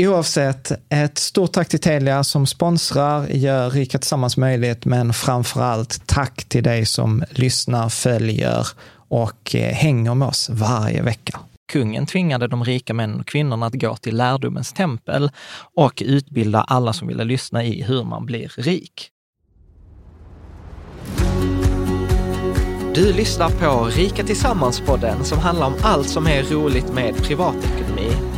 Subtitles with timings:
[0.00, 6.06] Oavsett, ett stort tack till Telia som sponsrar, gör Rika Tillsammans möjligt, men framför allt
[6.06, 8.66] tack till dig som lyssnar, följer
[9.08, 11.40] och eh, hänger med oss varje vecka.
[11.72, 15.30] Kungen tvingade de rika männen och kvinnorna att gå till lärdomens tempel
[15.74, 19.10] och utbilda alla som ville lyssna i hur man blir rik.
[22.94, 28.37] Du lyssnar på Rika Tillsammans-podden som handlar om allt som är roligt med privatekonomi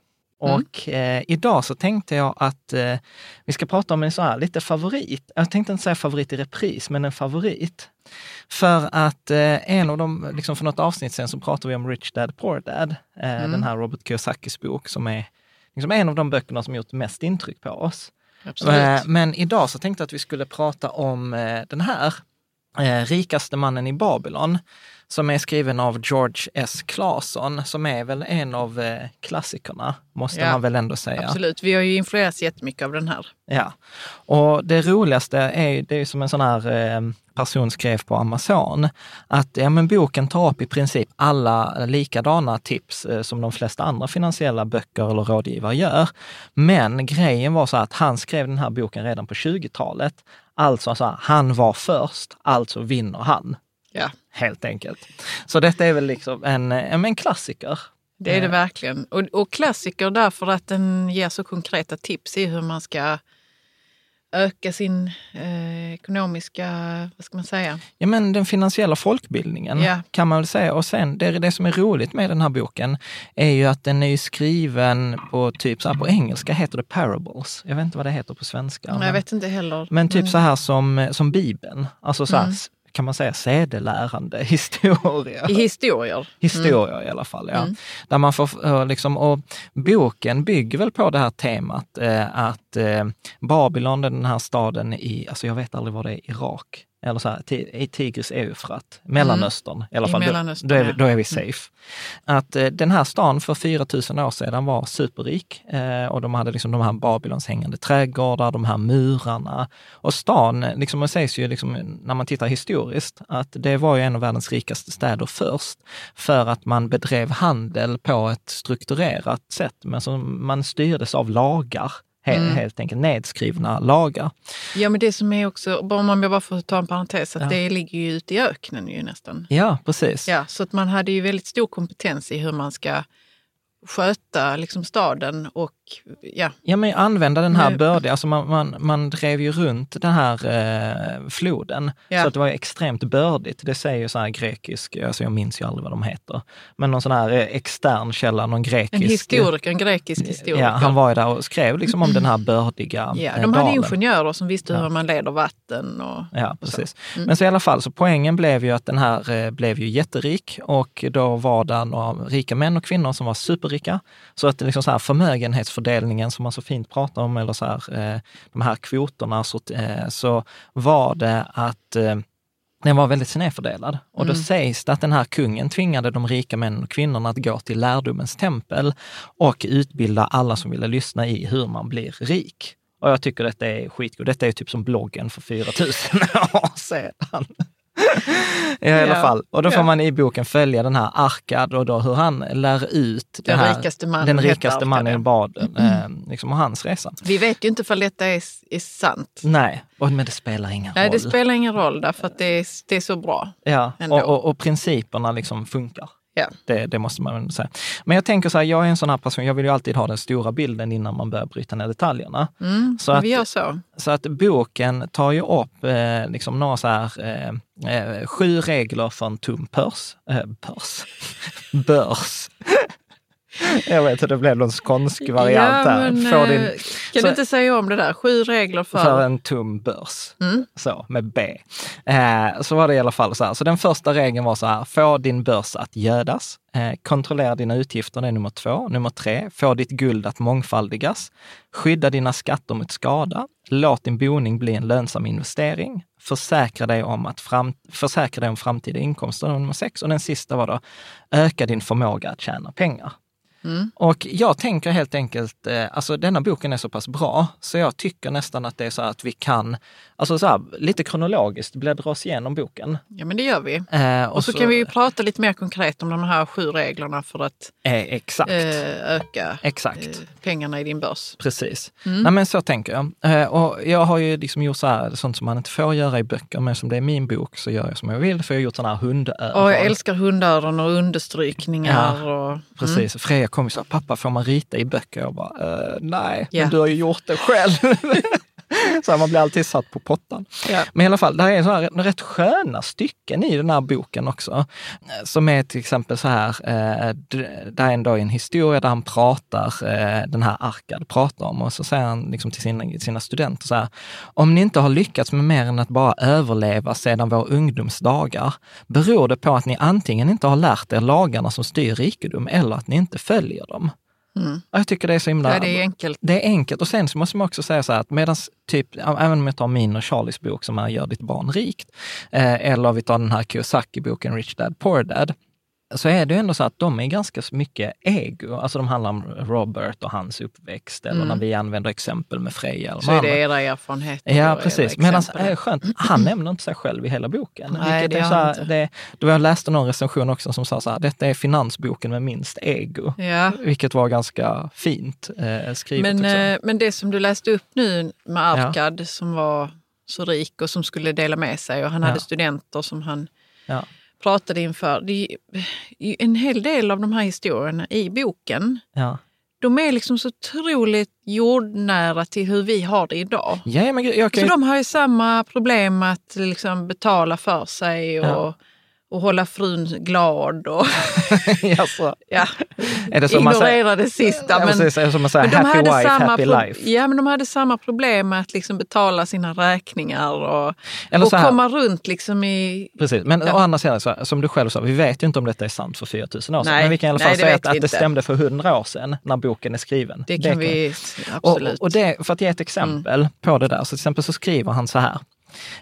[0.41, 0.55] Mm.
[0.55, 2.95] Och eh, idag så tänkte jag att eh,
[3.45, 5.31] vi ska prata om en så här lite favorit.
[5.35, 7.89] Jag tänkte inte säga favorit i repris, men en favorit.
[8.49, 11.87] För att eh, en av dem, liksom för något avsnitt sen så pratade vi om
[11.87, 13.51] Rich Dad Poor Dad, eh, mm.
[13.51, 15.25] den här Robert Kiyosakis bok som är
[15.75, 18.11] liksom en av de böckerna som gjort mest intryck på oss.
[18.67, 22.13] Eh, men idag så tänkte jag att vi skulle prata om eh, den här,
[23.05, 24.57] Rikaste mannen i Babylon
[25.11, 26.83] som är skriven av George S.
[26.85, 31.27] Claesson, som är väl en av eh, klassikerna, måste ja, man väl ändå säga.
[31.27, 33.27] Absolut, vi har ju influerats jättemycket av den här.
[33.45, 33.73] Ja,
[34.13, 37.01] och det roligaste är, det är som en sån här eh,
[37.35, 38.89] person skrev på Amazon,
[39.27, 43.83] att ja, men boken tar upp i princip alla likadana tips eh, som de flesta
[43.83, 46.09] andra finansiella böcker eller rådgivare gör.
[46.53, 50.13] Men grejen var så att han skrev den här boken redan på 20-talet.
[50.55, 53.55] Alltså, så här, han var först, alltså vinner han.
[53.91, 54.11] Ja.
[54.31, 55.07] Helt enkelt.
[55.45, 57.79] Så detta är väl liksom en, en klassiker.
[58.19, 59.05] Det är det verkligen.
[59.05, 63.17] Och, och klassiker därför att den ger så konkreta tips i hur man ska
[64.31, 66.69] öka sin eh, ekonomiska,
[67.17, 67.79] vad ska man säga?
[67.97, 70.01] Ja men den finansiella folkbildningen ja.
[70.11, 70.73] kan man väl säga.
[70.73, 72.97] Och sen, det, det som är roligt med den här boken
[73.35, 77.63] är ju att den är skriven på typ så här, på engelska heter det parables.
[77.65, 78.97] Jag vet inte vad det heter på svenska.
[78.97, 79.87] Nej, jag vet inte heller.
[79.91, 80.27] Men typ mm.
[80.27, 81.87] så här som, som Bibeln.
[82.01, 82.55] Alltså så här, mm
[82.91, 85.49] kan man säga, sedelärande historia.
[85.49, 86.27] I historier.
[86.39, 87.67] Historier i alla fall, ja.
[88.07, 89.39] Där man får, eh, liksom, och
[89.73, 93.05] boken bygger väl på det här temat eh, att eh,
[93.39, 97.29] Babylon, den här staden i, alltså jag vet aldrig vad det är, Irak, eller så
[97.29, 100.85] här, ti- i Tigris Eufrat, Mellanöstern i alla I fall, då, Mellanöstern, då, är vi.
[100.85, 100.97] Mm.
[100.97, 101.71] då är vi safe.
[102.25, 106.51] Att eh, den här stan för 4000 år sedan var superrik eh, och de hade
[106.51, 109.69] liksom de här Babylons hängande trädgårdar, de här murarna.
[109.91, 113.95] Och stan, eh, liksom, det sägs ju liksom, när man tittar historiskt, att det var
[113.95, 115.79] ju en av världens rikaste städer först,
[116.15, 121.91] för att man bedrev handel på ett strukturerat sätt, men som man styrdes av lagar.
[122.25, 122.55] He- Mm.
[122.55, 124.31] Helt enkelt nedskrivna lagar.
[124.75, 127.41] Ja, men det som är också, bara om jag bara får ta en parentes, att
[127.41, 127.49] Ja.
[127.49, 129.47] det ligger ju ute i öknen ju nästan.
[129.49, 130.27] Ja, precis.
[130.27, 133.03] Ja, så att man hade ju väldigt stor kompetens i hur man ska
[133.87, 135.71] sköta liksom staden och
[136.21, 140.11] ja, Ja, men använda den här bördiga, alltså man, man, man drev ju runt den
[140.11, 142.21] här eh, floden Ja.
[142.21, 143.61] så att det var extremt bördigt.
[143.65, 146.41] Det säger ju så här grekisk, alltså jag minns ju aldrig vad de heter,
[146.77, 148.93] men någon sån här eh, extern källa, någon grekisk.
[149.03, 150.63] en historiker, en grekisk historiker.
[150.63, 153.53] Ja, han var ju där och skrev liksom om den här bördiga Ja, eh, de
[153.53, 153.75] hade dalen.
[153.75, 154.79] ingenjörer som visste Ja.
[154.81, 156.01] hur man leder vatten.
[156.01, 156.95] Och, Ja, precis.
[157.15, 157.27] Mm.
[157.27, 159.87] Men så i alla fall, så poängen blev ju att den här eh, blev ju
[159.89, 163.99] jätterik och då var det några rika män och kvinnor som var superrika.
[164.35, 164.99] Så att liksom så här
[165.81, 168.21] förmögenhetsfördelningen som man så fint pratar om, eller så här, eh,
[168.53, 170.43] de här kvoterna, så, eh, så
[170.73, 172.15] var det att eh,
[172.83, 173.97] den var väldigt snedfördelad.
[174.13, 177.37] Och då sägs det att den här kungen tvingade de rika männen och kvinnorna att
[177.37, 178.93] gå till lärdomens tempel
[179.39, 182.75] och utbilda alla som ville lyssna i hur man blir rik.
[183.01, 184.25] Och jag tycker detta är skitgod.
[184.25, 186.19] Detta är typ som bloggen för 4000
[186.53, 187.45] år sedan.
[188.81, 189.21] I alla Ja.
[189.21, 189.43] fall.
[189.49, 189.83] Och då får Ja.
[189.85, 193.75] man i boken följa den här Arkad och då hur han lär ut Den här,
[193.75, 195.17] rikaste mannen den rikaste mannen i ja.
[195.19, 197.13] baden eh, liksom, och hans resa.
[197.23, 199.41] Vi vet ju inte ifall detta är, är sant.
[199.43, 201.11] Nej, och, men det spelar ingen Nej, roll.
[201.11, 203.49] det spelar ingen roll därför att det är, det är så bra.
[203.63, 206.09] Ja, och, och, och principerna liksom funkar.
[206.33, 206.47] Ja.
[206.65, 207.69] Det, det måste man säga.
[208.05, 209.95] Men jag tänker så här, jag är en sån här person, jag vill ju alltid
[209.95, 212.47] ha den stora bilden innan man börjar bryta ner detaljerna.
[212.61, 213.79] Mm, Så att- vi gör så.
[213.97, 219.09] Så att boken tar ju upp eh, liksom några så här, eh, eh, sju regler
[219.09, 219.37] för en
[219.71, 220.15] pörs.
[220.29, 221.03] Eh, pörs?
[221.87, 222.49] Börs.
[223.87, 226.61] Jag vet att det blev någon skånsk variant ja, men, eh, din,
[227.13, 228.13] kan så- du inte säga om det där?
[228.13, 228.97] Sju regler för...
[228.97, 230.35] för en tum börs.
[230.41, 230.65] Mm.
[230.75, 231.57] Så, med B.
[232.05, 233.53] Eh, så var det i alla fall så här.
[233.53, 236.57] Så den första regeln var så här, få din börs att gödas.
[236.73, 238.87] Eh, kontrollera dina utgifter, det är nummer två.
[238.87, 241.31] Nummer tre, få ditt guld att mångfaldigas.
[241.73, 243.47] Skydda dina skatter mot skada.
[243.69, 246.03] Låt din boning bli en lönsam investering.
[246.21, 250.01] Försäkra dig om, att fram, försäkra dig om framtida inkomster, nummer sex.
[250.01, 250.79] Och den sista var då,
[251.31, 253.13] öka din förmåga att tjäna pengar.
[253.95, 257.97] Och jag tänker helt enkelt, eh, alltså denna boken är så pass bra, så jag
[257.97, 259.77] tycker nästan att det är så att vi kan,
[260.15, 262.97] alltså så här, lite kronologiskt bläddra oss igenom boken.
[263.07, 263.75] Ja, men det gör vi.
[263.91, 267.23] Eh, Och så, kan vi ju prata lite mer konkret om de här sju reglerna
[267.23, 268.49] för att Eh, exakt.
[268.51, 270.05] eh, öka Exakt.
[270.07, 270.11] eh,
[270.43, 271.35] pengarna i din börs.
[271.39, 271.91] Precis.
[272.05, 272.21] Mm.
[272.23, 273.11] Nej, men så tänker jag.
[273.41, 276.19] Eh, och jag har ju liksom gjort så här, sånt som man inte får göra
[276.19, 278.53] i böcker, men som det är min bok så gör jag som jag vill, för
[278.53, 279.63] jag har gjort sådana här hundöron.
[279.63, 282.27] Och jag älskar hundöron och understrykningar.
[282.27, 283.13] Och, Precis.
[283.21, 285.21] Freja kom och sa, pappa får man rita i böcker?
[285.21, 286.61] Jag bara, eh, nej, Ja.
[286.63, 287.71] men du har ju gjort det själv.
[289.03, 290.45] så här, man blir alltid satt på pottan.
[290.69, 290.83] Ja.
[290.93, 293.81] Men i alla fall, det här är så här, rätt sköna stycken i den här
[293.81, 294.51] boken också.
[295.01, 297.13] eh, Som är till exempel så här, eh,
[297.71, 301.73] det är ändå en historia där han pratar, eh, den här Arkad pratar om, och
[301.73, 303.87] så säger han liksom till sina, sina studenter så här,
[304.33, 308.53] om ni inte har lyckats med mer än att bara överleva sedan vår ungdomsdagar,
[308.87, 312.75] beror det på att ni antingen inte har lärt er lagarna som styr rikedom eller
[312.75, 313.91] att ni inte följer dem.
[314.71, 315.53] Och Jag tycker det är så himla...
[315.53, 316.17] Ja, det är enkelt.
[316.21, 316.81] Det är enkelt.
[316.81, 318.35] Och sen så måste man också säga så här att medan
[318.67, 321.91] typ, även om jag tar min och Charlies bok som är Gör ditt barn rikt,
[322.31, 325.33] eh, eller vi tar den här Kiyosaki-boken Rich Dad Poor Dad,
[325.95, 328.55] så är det ju ändå så att de är ganska mycket ego.
[328.55, 332.91] Alltså de handlar om Robert och hans uppväxt, eller när vi använder exempel med Freja.
[332.91, 334.31] Eller Så är det era erfarenheter.
[334.35, 334.97] Ja, precis.
[334.97, 337.77] Medan är skönt, han nämner inte sig själv i hela boken.
[337.79, 340.89] Nej, det är så här, det, då jag läste någon recension också som sa så
[340.89, 343.13] här, detta är finansboken med minst ego.
[343.17, 343.51] Ja.
[343.59, 348.11] Vilket var ganska fint eh, skrivet Men, eh, men det som du läste upp nu
[348.25, 349.71] med Arkad som var
[350.05, 352.07] så rik och som skulle dela med sig och han Ja.
[352.07, 353.27] hade studenter som han
[353.65, 353.83] Ja.
[354.21, 355.01] Pratade inför.
[355.01, 355.27] Det
[356.19, 359.17] en hel del av de här historierna i boken, Ja.
[359.61, 363.59] de är liksom så otroligt jordnära till hur vi har det idag.
[363.65, 368.19] Ja, men jag kan För de har ju samma problem att liksom betala för sig
[368.19, 368.53] och, Ja.
[369.11, 370.85] Och hålla frun glad och
[372.29, 372.47] ja,
[373.11, 373.77] Är det som man säger?
[373.77, 374.59] ignorera det sista.
[374.59, 376.89] Men, precis, är det som man säger, men de happy wife, samma happy life.
[376.89, 380.73] Ja, men de hade samma problem med att liksom betala sina räkningar och,
[381.11, 382.89] Eller och komma runt liksom i...
[382.99, 383.53] Precis, men Ja.
[383.53, 385.69] å andra sidan, så, som du själv sa, vi vet ju inte om detta är
[385.69, 386.73] sant för 4000 år sedan.
[386.73, 388.21] Nej, men vi kan i alla nej, fall det säga att, vi att det stämde
[388.21, 390.23] för 100 år sedan när boken är skriven.
[390.27, 390.93] Det kan vi
[391.41, 391.79] Och, absolut.
[391.79, 393.31] och det, för att ge ett exempel Mm.
[393.41, 395.17] på det där, så till exempel så skriver han så här.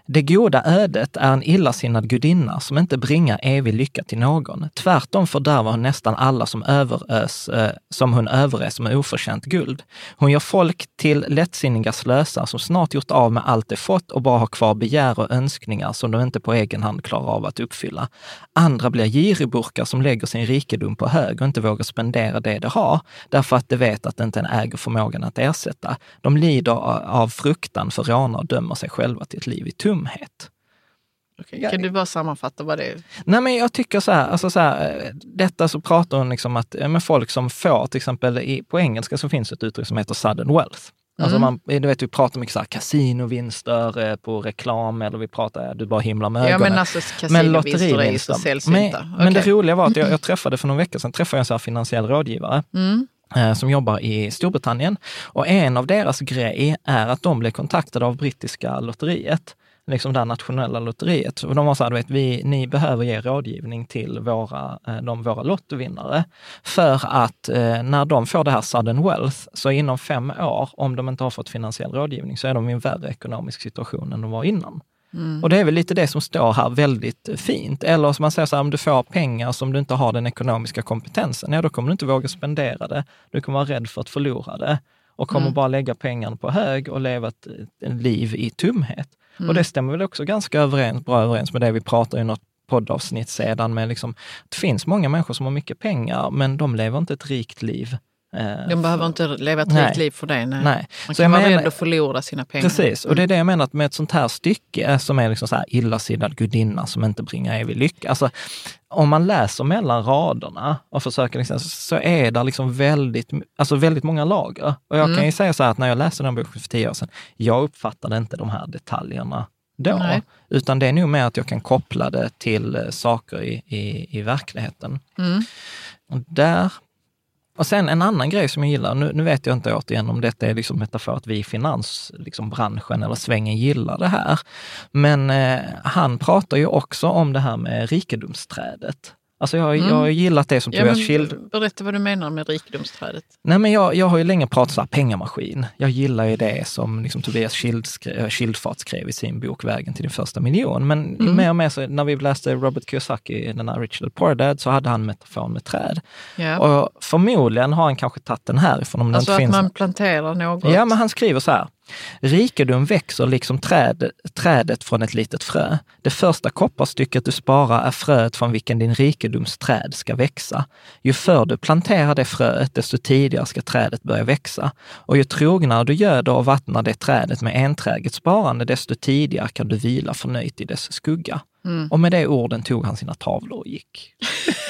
[0.06, 4.70] Det goda ödet är en illasinnad gudinna som inte bringar evig lycka till någon.
[4.74, 9.84] Tvärtom fördärvar hon nästan alla som, överös, eh, som hon överös med oförtjänt guld.
[10.18, 14.22] Hon gör folk till lättsinniga slösar som snart gjort av med allt de fått och
[14.22, 17.60] bara har kvar begär och önskningar som de inte på egen hand klarar av att
[17.60, 18.08] uppfylla.
[18.54, 22.68] Andra blir giriburkar som lägger sin rikedom på hög och inte vågar spendera det de
[22.68, 25.98] har, därför att de vet att de inte äger förmågan att ersätta.
[26.22, 30.50] De lider av fruktan för rånar och dömer sig själva till ett liv i tumhet.
[31.42, 32.98] Okej, Kan du bara sammanfatta vad det är?
[33.26, 36.58] Nej, men jag tycker så här, alltså så här, eh, detta så pratar hon liksom
[36.58, 39.88] att ja, men folk som får, till exempel i, på engelska så finns ett uttryck
[39.88, 40.80] som heter sudden wealth.
[41.22, 41.42] Alltså Mm.
[41.66, 45.76] man, du vet, vi pratar mycket så här kasinovinster eh, på reklam eller vi pratar,
[45.76, 46.70] du bara himlar med Ja, ögonen.
[46.72, 49.08] men alltså kasinovinster är ju så Men, sällsynta.
[49.18, 51.46] men det roliga var att jag, jag träffade för någon vecka sedan träffade jag en
[51.46, 53.08] så här finansiell rådgivare Mm.
[53.36, 54.98] Eh, som jobbar i Storbritannien.
[55.26, 59.56] Och en av deras grej är att de blev kontaktade av brittiska lotteriet,
[59.88, 61.44] liksom det nationella lotteriet.
[61.44, 65.24] Och de var så här, vet, vi, ni behöver ge rådgivning till våra, eh, de,
[65.24, 66.24] våra lottovinnare.
[66.64, 70.96] För att eh, när de får det här sudden wealth, så inom fem år, om
[70.96, 74.22] de inte har fått finansiell rådgivning, så är de i en värre ekonomisk situation än
[74.22, 74.82] de var innan.
[75.44, 77.84] Och det är väl lite det som står här väldigt fint.
[77.84, 80.28] Eller som man säger så här, om du får pengar som du inte har den
[80.28, 83.04] ekonomiska kompetensen, ja då kommer du inte våga spendera det.
[83.32, 84.80] Du kommer vara rädd för att förlora det
[85.16, 87.48] och kommer bara lägga pengarna på hög och leva ett,
[87.82, 89.10] ett liv i tumhet.
[89.48, 92.42] Och det stämmer väl också ganska överens, bra överens med det vi pratade i något
[92.68, 94.16] poddavsnitt sedan med liksom,
[94.50, 97.98] det finns många människor som har mycket pengar, men de lever inte ett rikt liv.
[98.38, 100.46] Eh, De behöver inte leva ett rikt liv för det.
[100.46, 100.64] Nej.
[100.64, 100.88] Nej.
[101.08, 102.64] Man Så kan vara rädd att förlora sina pengar.
[102.64, 105.30] Precis, och det är det jag menar att med ett sånt här stycke som är
[105.30, 108.10] liksom så här illasinnad gudinna som inte bringar evig lycka.
[108.10, 108.30] Alltså,
[108.88, 114.04] om man läser mellan raderna och försöker, liksom, så är det liksom väldigt, alltså väldigt
[114.04, 114.74] många lager.
[114.90, 116.90] Och jag kan ju säga så här att när jag läste den boken för tio
[116.90, 120.22] år sedan, jag uppfattade inte de här detaljerna då, Nej.
[120.50, 124.18] utan det är nog mer att jag kan koppla det till eh, saker i, i,
[124.20, 125.00] i verkligheten.
[125.18, 125.44] Mm.
[126.12, 126.72] Och där
[127.60, 130.22] och sen en annan grej som jag gillar, nu, nu vet jag inte återigen om
[130.22, 134.40] detta är liksom metafor att vi i finansbranschen liksom branschen eller svängen gillar det här.
[134.92, 139.14] Men eh, han pratar ju också om det här med rikedomsträdet.
[139.42, 140.86] Alltså jag, jag har gillat det som Mm.
[140.88, 141.50] Ja, Tobias Schild...
[141.52, 143.24] berätta vad du menar med rikedomsträdet.
[143.44, 145.66] Nej, men jag, jag har ju länge pratat så här pengamaskin.
[145.78, 149.64] Jag gillar ju det som liksom Tobias Schild skrev, eh, Schildfart skrev i sin bok
[149.64, 150.88] Vägen till din första miljon.
[150.88, 151.36] Men Mm.
[151.36, 154.60] mer och mer så, när vi läste Robert Kiyosaki, den här Rich Dad Poor Dad,
[154.60, 156.00] så hade han metaforen med träd.
[156.36, 156.58] Ja.
[156.60, 159.52] Och förmodligen har han kanske tagit den härifrån om alltså att finns.
[159.52, 160.64] man planterar något.
[160.74, 161.68] Ja, men han skriver så här.
[162.22, 165.78] Rikedom växer liksom träd, trädet från ett litet frö.
[166.02, 170.66] Det första kopparstycket du sparar är fröet från vilken din rikedomsträd ska växa.
[171.02, 174.72] Ju förr du planterar det fröet, desto tidigare ska trädet börja växa.
[174.90, 179.68] Och ju trognare du göder och vattnar det trädet med enträget sparande, desto tidigare kan
[179.68, 181.42] du vila förnöjt i dess skugga.
[181.92, 184.14] Och med de orden tog han sina tavlor och gick.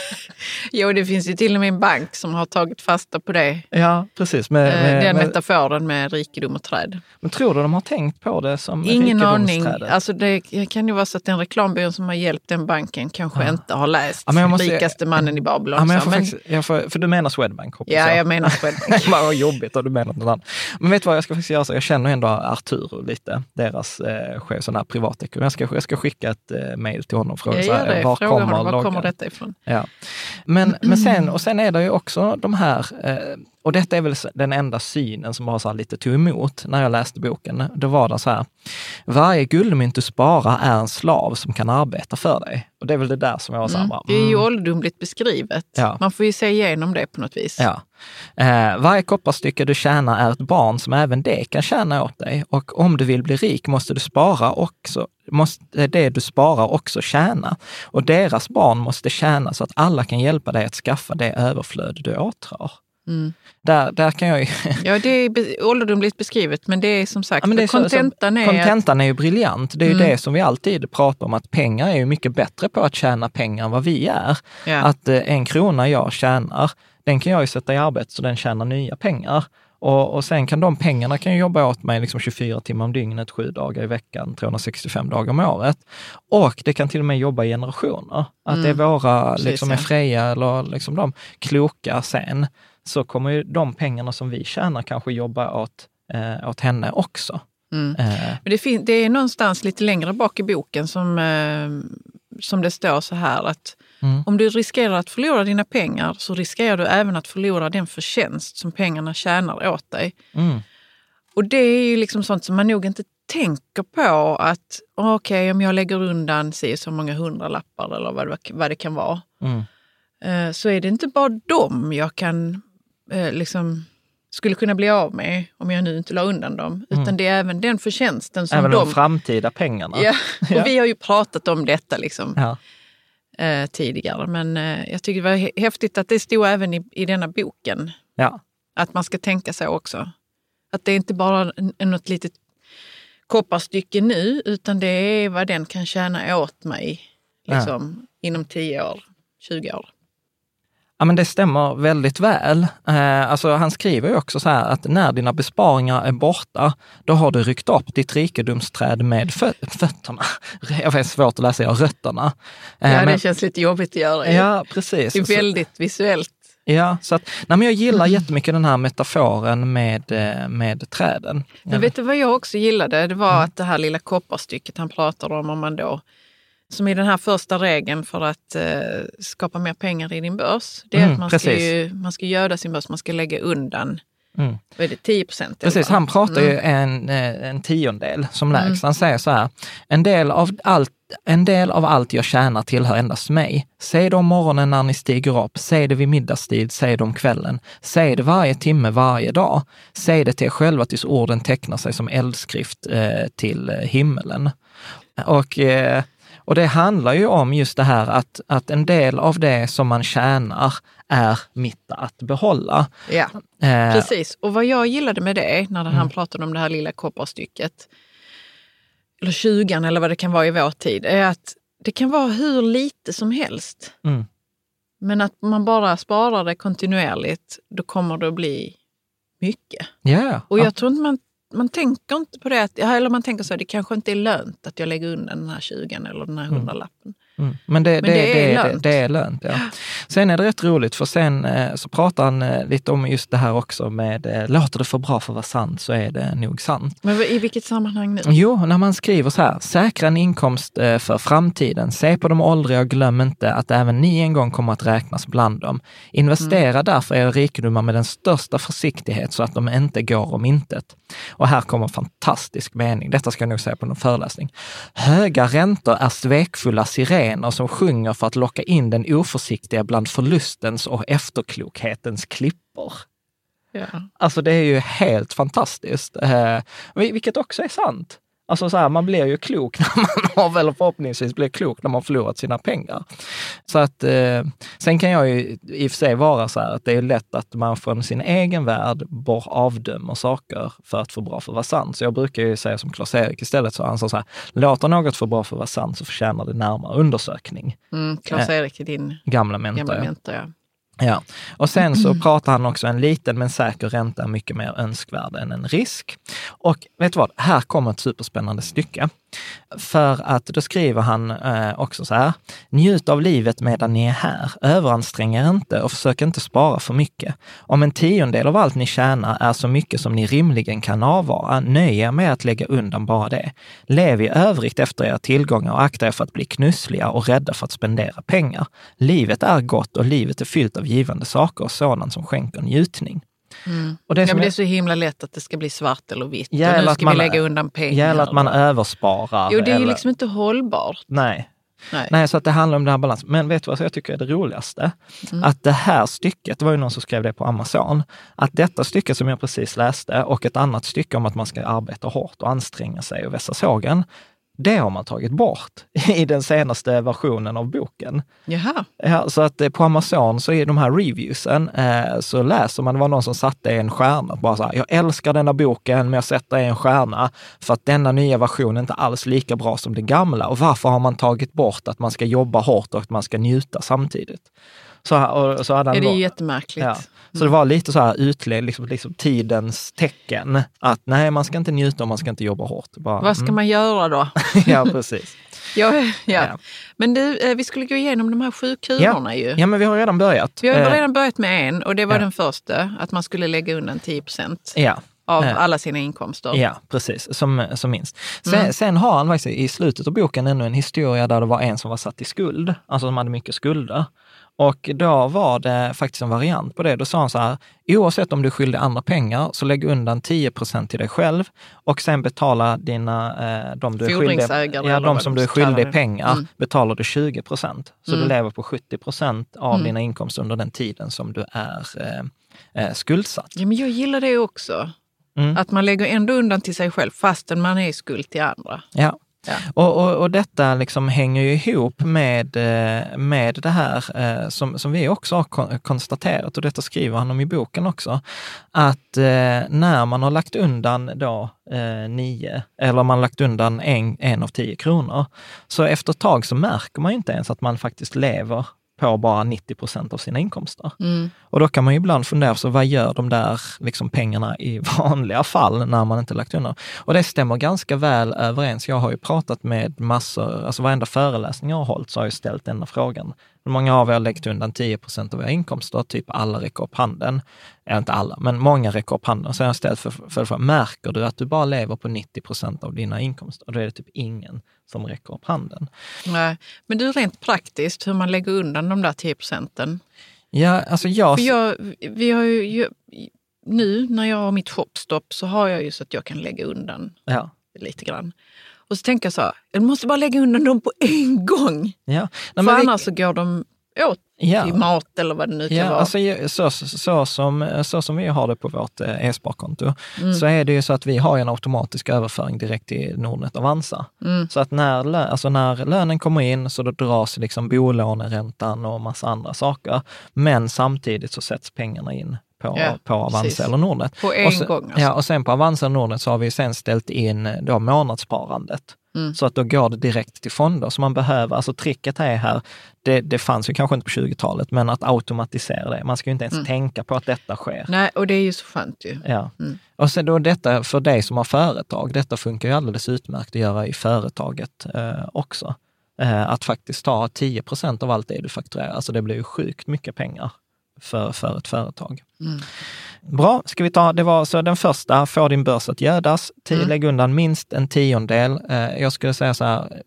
[0.72, 3.60] Jo, det finns ju till och med en bank som har tagit fasta på det.
[3.70, 4.50] Ja, precis.
[4.50, 7.00] Med, Eh, med, Den med, metaforen med rikedom och träd.
[7.20, 9.66] men tror du de har tänkt på det som Ingen aning.
[9.90, 13.50] Alltså det kan ju vara så att den reklambyrån som har hjälpt den banken kanske
[13.50, 15.80] inte har läst Ja, jag måste- Rikaste mannen i Babylon.
[15.80, 18.28] Ja, men jag får men- faktiskt, jag får, för du menar Swedbank hoppas ja, jag
[18.28, 19.08] menar Swedbank.
[19.08, 20.42] Vad jobbigt och du menar något annat.
[20.80, 21.74] Men vet du vad, jag ska faktiskt göra så.
[21.74, 25.44] Jag känner ändå Arturo lite, deras eh, chef, sån här privatekonom.
[25.44, 27.96] Jag ska, jag ska skicka ett eh, mejl till honom och fråga Jag så här,
[27.96, 28.04] det.
[28.04, 29.54] var kommer honom, var kommer detta ifrån?
[29.64, 29.86] Ja.
[30.50, 34.02] Men, men sen, och sen är det ju också de här, eh, och detta är
[34.02, 37.64] väl den enda synen som bara så lite tog emot när jag läste boken.
[37.76, 38.46] Då var det så här,
[39.06, 42.70] varje guldmynt du sparar är en slav som kan arbeta för dig.
[42.82, 44.34] Och det är väl det där som jag var så här, bara, Det är ju
[44.34, 44.46] mm.
[44.46, 45.66] ålderdomligt beskrivet.
[45.76, 45.98] Ja.
[46.00, 47.58] Man får ju se igenom det på något vis.
[47.60, 47.82] Ja.
[48.38, 52.44] Eh, varje kopparstycke du tjänar är ett barn som även det kan tjäna åt dig.
[52.50, 57.02] Och om du vill bli rik måste du spara också, måste det du sparar också
[57.02, 57.58] tjäna.
[57.84, 61.98] Och deras barn måste tjäna så att alla kan hjälpa dig att skaffa det överflöd
[62.04, 62.72] du åtrar.
[63.10, 63.34] Mm.
[63.62, 64.46] Där, där kan jag ju...
[64.84, 68.40] Ja, det är be- ålderdomligt beskrivet, men det är som sagt, Ja, är kontentan så-
[68.40, 68.56] är att Mm.
[68.66, 69.74] kontentan är ju briljant.
[69.76, 72.70] Det är ju det som vi alltid pratar om, att pengar är ju mycket bättre
[72.70, 74.38] på att tjäna pengar än vad vi är.
[74.66, 74.78] Ja.
[74.82, 76.72] Att eh, en krona jag tjänar,
[77.06, 79.46] den kan jag ju sätta i arbete så den tjänar nya pengar.
[79.82, 82.94] Och, och sen kan de pengarna kan jag jobba åt mig liksom 24 timmar om
[82.94, 85.78] dygnet, sju dagar i veckan, 365 dagar om året.
[86.32, 88.26] Och det kan till och med jobba i generationer.
[88.46, 88.64] Att Mm.
[88.64, 89.76] det är våra, Precis, liksom ja.
[89.76, 92.48] med Freja eller liksom de kloka sen,
[92.90, 97.40] så kommer ju de pengarna som vi tjänar kanske jobba åt, eh, åt henne också.
[97.72, 97.96] Mm.
[98.00, 101.70] Eh, Men det, det är någonstans lite längre bak i boken som, eh,
[102.42, 104.24] som det står så här att Mm.
[104.26, 108.58] om du riskerar att förlora dina pengar så riskerar du även att förlora den förtjänst
[108.58, 110.16] som pengarna tjänar åt dig.
[110.34, 110.60] mm,
[111.36, 113.04] Och det är ju liksom sånt som man nog inte
[113.34, 118.38] tänker på att okej, om jag lägger undan si så många hundralappar eller vad det,
[118.54, 119.64] vad det kan vara, mm,
[120.26, 122.62] eh, så är det inte bara dem jag kan
[123.12, 123.86] eh, liksom
[124.32, 126.86] skulle kunna bli av med om jag nu inte la undan dem.
[126.90, 128.78] Utan det är även den förtjänsten som även de...
[128.86, 129.98] de framtida pengarna.
[130.02, 130.14] Ja,
[130.50, 130.62] Ja.
[130.62, 132.58] och vi har ju pratat om detta liksom, Ja.
[133.46, 134.28] eh, tidigare.
[134.28, 137.28] Men eh, jag tycker det var hä- häftigt att det stod även i, i denna
[137.28, 137.92] boken.
[138.16, 138.40] Ja.
[138.76, 140.10] Att man ska tänka så också.
[140.72, 142.32] Att det är inte bara en- något litet
[143.28, 147.02] kopparstycke nu, utan det är vad den kan tjäna åt mig
[147.48, 149.04] liksom, inom 10 år,
[149.40, 149.90] 20 år.
[151.00, 152.68] Ja, men det stämmer väldigt väl.
[152.88, 156.74] Eh, alltså, han skriver ju också så här att när dina besparingar är borta,
[157.06, 160.22] då har du ryckt upp ditt rikedomsträd med fö- fötterna.
[160.84, 162.34] Jag vet, svårt att läsa, ja, rötterna.
[162.80, 164.32] Eh, Ja, men- det känns lite jobbigt att göra.
[164.32, 165.14] ja, precis.
[165.14, 166.30] Det är väldigt visuellt.
[166.66, 171.44] Ja, så att, nej, men jag gillar jättemycket den här metaforen med, eh, med träden.
[171.64, 173.08] Men vet du vad jag också gillade?
[173.08, 173.44] Det var Mm.
[173.44, 176.02] att det här lilla kopparstycket han pratar om, om man då,
[176.70, 180.84] som är den här första regeln för att eh, skapa mer pengar i din börs.
[180.86, 183.40] Det är Mm, att man ska, ju, man ska göda sin börs, man ska lägga
[183.40, 184.00] undan
[184.38, 184.58] Mm.
[184.78, 185.60] vad är det, 10 procent.
[185.60, 188.84] Precis, han pratar ju en, eh, en tiondel som lägst.
[188.84, 189.50] Han säger så här,
[189.88, 190.92] en del, av allt,
[191.26, 193.68] en del av allt jag tjänar tillhör endast mig.
[193.82, 197.14] Säg det om morgonen när ni stiger upp, säg det vid middagstid, säg det om
[197.14, 197.60] kvällen.
[197.82, 199.62] Säg det varje timme, varje dag.
[199.94, 204.50] Säg det till er själva tills orden tecknar sig som eldskrift eh, till eh, himmelen.
[205.26, 206.04] Och, eh,
[206.50, 209.88] och det handlar ju om just det här att, att en del av det som
[209.88, 210.74] man tjänar
[211.08, 212.88] är mitt att behålla.
[213.12, 213.30] Ja,
[213.62, 214.38] Eh, precis.
[214.42, 216.10] Och vad jag gillade med det, när han Mm.
[216.10, 217.74] pratade om det här lilla kopparstycket,
[219.22, 221.54] eller 20 eller vad det kan vara i vår tid, är att
[221.84, 223.94] det kan vara hur lite som helst.
[224.06, 224.26] Mm.
[225.02, 228.76] Men att man bara sparar det kontinuerligt, då kommer det att bli
[229.42, 229.88] mycket.
[230.02, 231.18] Ja, Och jag tror inte man,
[231.54, 234.68] man tänker inte på det, att, eller man tänker så, det kanske inte är lönt
[234.68, 237.14] att jag lägger undan den här 20 eller den här 100 lappen.
[237.40, 237.58] Mm.
[237.66, 239.44] Men, det, Men det, det är det, är lönt.
[239.44, 239.54] Ja.
[240.08, 243.32] Sen är det rätt roligt, för sen eh, så pratar han eh, lite om just
[243.32, 246.12] det här också med, eh, låter det för bra för att vara sant så är
[246.12, 246.98] det nog sant.
[247.02, 248.22] Men i vilket sammanhang nu?
[248.26, 252.80] Jo, när man skriver så här, säkra en inkomst för framtiden, se på de åldriga
[252.80, 255.80] och glöm inte att även ni en gång kommer att räknas bland dem.
[256.12, 260.86] Investera därför era rikedomar med den största försiktighet så att de inte går om intet.
[261.30, 264.50] Och här kommer en fantastisk mening, detta ska jag nog säga på någon föreläsning.
[264.94, 270.88] Höga räntor är svekfulla sirener som sjunger för att locka in den oförsiktiga bland förlustens
[270.88, 272.94] och efterklokhetens klippor.
[273.72, 273.88] Ja.
[274.20, 276.60] Alltså det är ju helt fantastiskt, eh,
[276.96, 278.20] vil- vilket också är sant.
[278.50, 281.90] Alltså så här, man blir ju klok när man har, eller förhoppningsvis blir klok när
[281.90, 283.04] man förlorat sina pengar.
[283.66, 284.44] Så att, eh,
[284.78, 287.36] sen kan jag ju i och för sig vara så här att det är lätt
[287.36, 291.56] att man från sin egen värld bor avdömer saker för att få bra för att
[291.56, 291.98] vara sant.
[291.98, 295.16] Så jag brukar ju säga som Klas-Erik istället, så han sa så här, låter något
[295.16, 297.76] för bra för att vara sant så förtjänar det närmare undersökning.
[297.92, 299.86] Mm, Klas-Erik är din Gamla mentor.
[299.86, 300.36] gamla mentor.
[300.36, 300.42] Ja.
[301.00, 301.24] Ja,
[301.58, 305.52] och sen så pratar han också en liten men säker ränta mycket mer önskvärd än
[305.52, 306.18] en risk.
[306.48, 309.10] Och vet du vad, här kommer ett superspännande stycke.
[309.78, 312.34] För att då skriver han eh, också så här,
[312.70, 316.94] njut av livet medan ni är här, överansträng er inte och försök inte spara för
[316.94, 317.36] mycket.
[317.58, 321.60] Om en tiondel av allt ni tjänar är så mycket som ni rimligen kan avvara,
[321.60, 323.52] nöj er med att lägga undan bara det.
[323.84, 327.54] Lev i övrigt efter era tillgångar och akta er för att bli knussliga och rädda
[327.54, 328.68] för att spendera pengar.
[328.98, 333.22] Livet är gott och livet är fyllt av givande saker och sådant som skänker njutning.
[334.08, 336.26] Och det Ja, men det är så himla lätt att det ska bli svart eller
[336.26, 336.48] vitt.
[336.52, 338.10] Ja, och nu att ska man- vi lägga undan pengar.
[338.10, 339.50] Eller att man översparar.
[339.52, 341.04] Jo, det är ju eller, liksom inte hållbart.
[341.08, 341.50] Nej.
[341.94, 342.08] Nej.
[342.12, 343.30] Nej, så att det handlar om den här balansen.
[343.30, 344.92] Men vet du vad jag tycker är det roligaste?
[345.32, 345.44] Mm.
[345.44, 348.04] Att det här stycket, det var ju någon som skrev det på Amazon,
[348.36, 351.66] att detta stycke som jag precis läste och ett annat stycke om att man ska
[351.66, 354.04] arbeta hårt och anstränga sig och vässa sågen,
[354.64, 358.22] det har man tagit bort i den senaste versionen av boken.
[358.46, 358.86] Jaha.
[359.04, 362.96] Ja, så att eh, på Amazon så är de här reviewsen, eh, så läser man,
[362.96, 366.14] det var någon som satte en stjärna, bara så här, jag älskar denna boken, men
[366.14, 369.96] jag sätter en stjärna för att denna nya version är inte alls lika bra som
[369.96, 370.48] den gamla.
[370.48, 373.38] Och varför har man tagit bort att man ska jobba hårt och att man ska
[373.38, 374.52] njuta samtidigt?
[375.04, 376.86] Så, och, så hade han Är det är jättemärkligt.
[376.86, 376.98] Ja.
[377.34, 380.62] Så det var lite så här utled, liksom, liksom tidens tecken.
[380.80, 382.90] Att nej, man ska inte njuta och man ska inte jobba hårt.
[382.98, 383.56] Bara, Vad ska mm.
[383.56, 384.28] man göra då?
[384.66, 385.36] Ja, precis.
[385.76, 386.12] ja, ja.
[386.26, 386.58] Ja.
[386.98, 389.56] Men du, eh, vi skulle gå igenom de här sju kulorna ju.
[389.58, 390.60] Ja, men vi har redan börjat.
[390.62, 393.48] Vi har Eh, redan börjat med en och det var den första, att man skulle
[393.48, 395.62] lägga undan 10 procent Ja, av Eh.
[395.62, 396.56] alla sina inkomster.
[396.56, 397.28] Ja, precis.
[397.38, 398.18] Som, som minst.
[398.44, 398.74] Sen, Mm.
[398.74, 401.78] sen har han faktiskt i slutet av boken ännu en historia där det var en
[401.78, 404.06] som var satt i skuld, alltså som hade mycket skulder.
[404.60, 406.96] Och då var det faktiskt en variant på det.
[406.96, 410.52] Då sa han så här, oavsett om du skyldig andra pengar, så lägg undan 10
[410.52, 415.20] procent till dig själv och sen betala dina, eh, de du är skyldig, ja, de
[415.20, 416.48] som du är skyldig pengar, Mm.
[416.58, 417.94] betalar du 20 procent.
[418.06, 418.30] Så du Mm.
[418.30, 422.94] lever på 70 procent av dina inkomster under den tiden som du är eh, eh,
[422.94, 423.52] skuldsatt.
[423.56, 424.90] Ja, men jag gillar det också.
[425.38, 425.58] Mm.
[425.58, 428.82] Att man lägger ändå undan till sig själv fastän man är skuld till andra.
[428.94, 429.20] Ja.
[429.48, 429.56] Ja.
[429.74, 434.80] Och, och, och detta liksom hänger ju ihop med, eh, med det här eh, som,
[434.80, 438.22] som vi också har konstaterat, och detta skriver han om i boken också,
[438.72, 443.80] att eh, när man har lagt undan då eh, nio, eller man har lagt undan
[443.80, 445.26] en, en av tio kronor,
[445.68, 448.66] så efter ett tag så märker man ju inte ens att man faktiskt lever
[449.00, 450.92] på bara 90 procent av sina inkomster.
[451.00, 451.30] Mm.
[451.42, 454.80] Och då kan man ju ibland fundera, så vad gör de där liksom pengarna i
[454.98, 456.76] vanliga fall när man inte lagt undan?
[456.98, 458.88] Och det stämmer ganska väl överens.
[458.88, 462.34] Jag har ju pratat med massor, alltså varenda föreläsning jag har hållit så har jag
[462.34, 463.34] ställt denna frågan.
[463.70, 466.04] Hur många av er har lagt undan 10 procent av era inkomster?
[466.04, 467.42] Typ alla räcker upp handen.
[467.86, 469.54] Ja, inte alla, men många räcker upp handen.
[469.54, 472.42] Så jag har ställt för, för, för märker du att du bara lever på 90
[472.42, 473.68] procent av dina inkomster?
[473.68, 475.88] Och då är det typ ingen som räcker upp handen.
[476.26, 476.58] Nej.
[476.88, 480.00] Men du, rent praktiskt, hur man lägger undan de där 10 procenten.
[480.50, 481.38] Ja, alltså jag...
[481.38, 482.90] För jag, vi har ju, ju-
[483.66, 486.66] nu när jag har mitt shopstopp så har jag ju så att jag kan lägga
[486.66, 487.50] undan ja.
[487.80, 488.34] lite grann.
[488.90, 491.94] Och så tänker jag så här, jag måste bara lägga undan dem på en gång.
[492.06, 492.14] Ja.
[492.14, 493.66] Nej, För men vi- annars så går de
[494.10, 494.64] åt ja.
[494.64, 496.00] till mat eller vad det nu kan Ja, vara.
[496.00, 500.34] alltså, så, så, så, som, så som vi har det på vårt eh, e-sparkonto, Mm.
[500.34, 504.06] så är det ju så att vi har en automatisk överföring direkt till Nordnet Avanza.
[504.26, 504.50] Mm.
[504.50, 509.28] Så att när, alltså när lönen kommer in så då dras liksom bolåneräntan och massa
[509.28, 510.02] andra saker.
[510.34, 513.60] Men samtidigt så sätts pengarna in på, Ja, på Avanza precis.
[513.60, 514.22] eller Nordnet.
[514.22, 515.00] På en och sen, gång alltså.
[515.00, 518.96] Ja, och sen på Avanza och Nordnet så har vi sen ställt in då månadssparandet.
[519.16, 519.34] Mm.
[519.36, 520.90] Så att då går det direkt till fonder.
[520.90, 522.62] Så man behöver, alltså tricket är här,
[523.06, 526.04] det, det fanns ju kanske inte på 20-talet, men att automatisera det.
[526.04, 526.66] Man ska ju inte ens Mm.
[526.66, 527.86] tänka på att detta sker.
[527.88, 529.18] Nej, och det är ju så skönt ju.
[529.26, 529.52] Ja.
[529.60, 529.80] Mm.
[529.96, 533.62] Och sen då detta för dig som har företag, detta funkar ju alldeles utmärkt att
[533.62, 535.76] göra i företaget eh, också.
[536.22, 539.44] Eh, att faktiskt ta 10 procent av allt det du fakturerar, alltså det blir ju
[539.44, 540.52] sjukt mycket pengar
[541.02, 542.24] för, för ett företag.
[542.42, 542.60] Mm.
[543.22, 546.52] Bra, ska vi ta, det var så den första, få din börs att gödas.
[546.66, 546.90] Tio, Mm.
[546.90, 548.60] Lägg undan minst en tiondel.
[548.70, 550.02] Eh, jag skulle säga så här,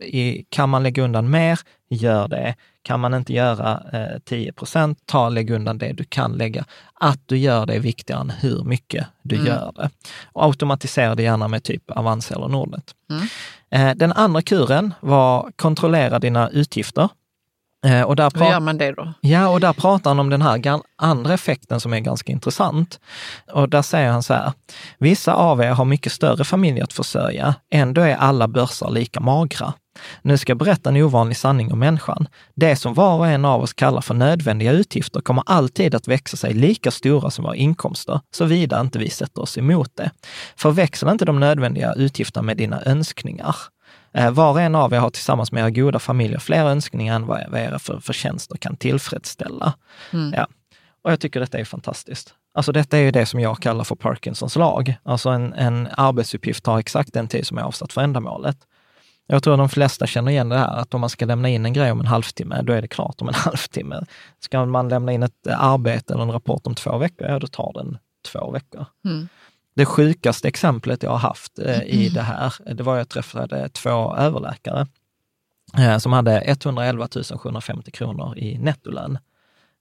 [0.48, 1.58] kan man lägga undan mer,
[1.90, 2.54] gör det.
[2.82, 6.64] Kan man inte göra eh, 10 procent, ta lägg undan det du kan lägga.
[6.94, 9.46] Att du gör det är viktigare än hur mycket du Mm.
[9.46, 9.90] gör det.
[10.32, 12.94] Och automatisera det gärna med typ Avanza eller Nordnet.
[13.10, 13.26] Mm.
[13.70, 17.08] Eh, den andra kuren var kontrollera dina utgifter.
[17.86, 19.12] Eh, och där Hur gör man det då?
[19.20, 23.00] Ja, och där pratar han om den här andra effekten som är ganska intressant.
[23.52, 24.52] Och där säger han så här,
[24.98, 29.72] vissa av er har mycket större familj att försörja, ändå är alla börsar lika magra.
[30.22, 32.28] Nu ska jag berätta en ovanlig sanning om människan.
[32.54, 36.36] Det som var och en av oss kallar för nödvändiga utgifter kommer alltid att växa
[36.36, 40.10] sig lika stora som våra inkomster, såvida inte vi sätter oss emot det.
[40.56, 43.56] Förväxla inte de nödvändiga utgifterna med dina önskningar.
[44.14, 47.26] Eh, Var och en av er har tillsammans med era goda familjer fler önskningar än
[47.26, 49.74] vad vad era för, förtjänster kan tillfredsställa.
[50.12, 50.32] Mm.
[50.36, 50.46] Ja.
[51.02, 52.34] Och jag tycker detta är fantastiskt.
[52.54, 54.94] Alltså detta är ju det som jag kallar för Parkinsons lag.
[55.02, 58.56] Alltså en, en arbetsuppgift tar exakt den tid som är avsatt för ändamålet.
[59.26, 61.72] Jag tror de flesta känner igen det här, att om man ska lämna in en
[61.72, 64.04] grej om en halvtimme, då är det klart om en halvtimme.
[64.40, 67.72] Ska man lämna in ett arbete eller en rapport om två veckor, ja då tar
[67.74, 67.98] den
[68.32, 68.86] två veckor.
[69.04, 69.28] Mm.
[69.74, 74.16] Det sjukaste exemplet jag har haft eh, i det här, det var jag träffade två
[74.16, 74.86] överläkare
[75.78, 77.08] eh, som hade 111
[77.38, 79.18] 750 kronor i nettolön.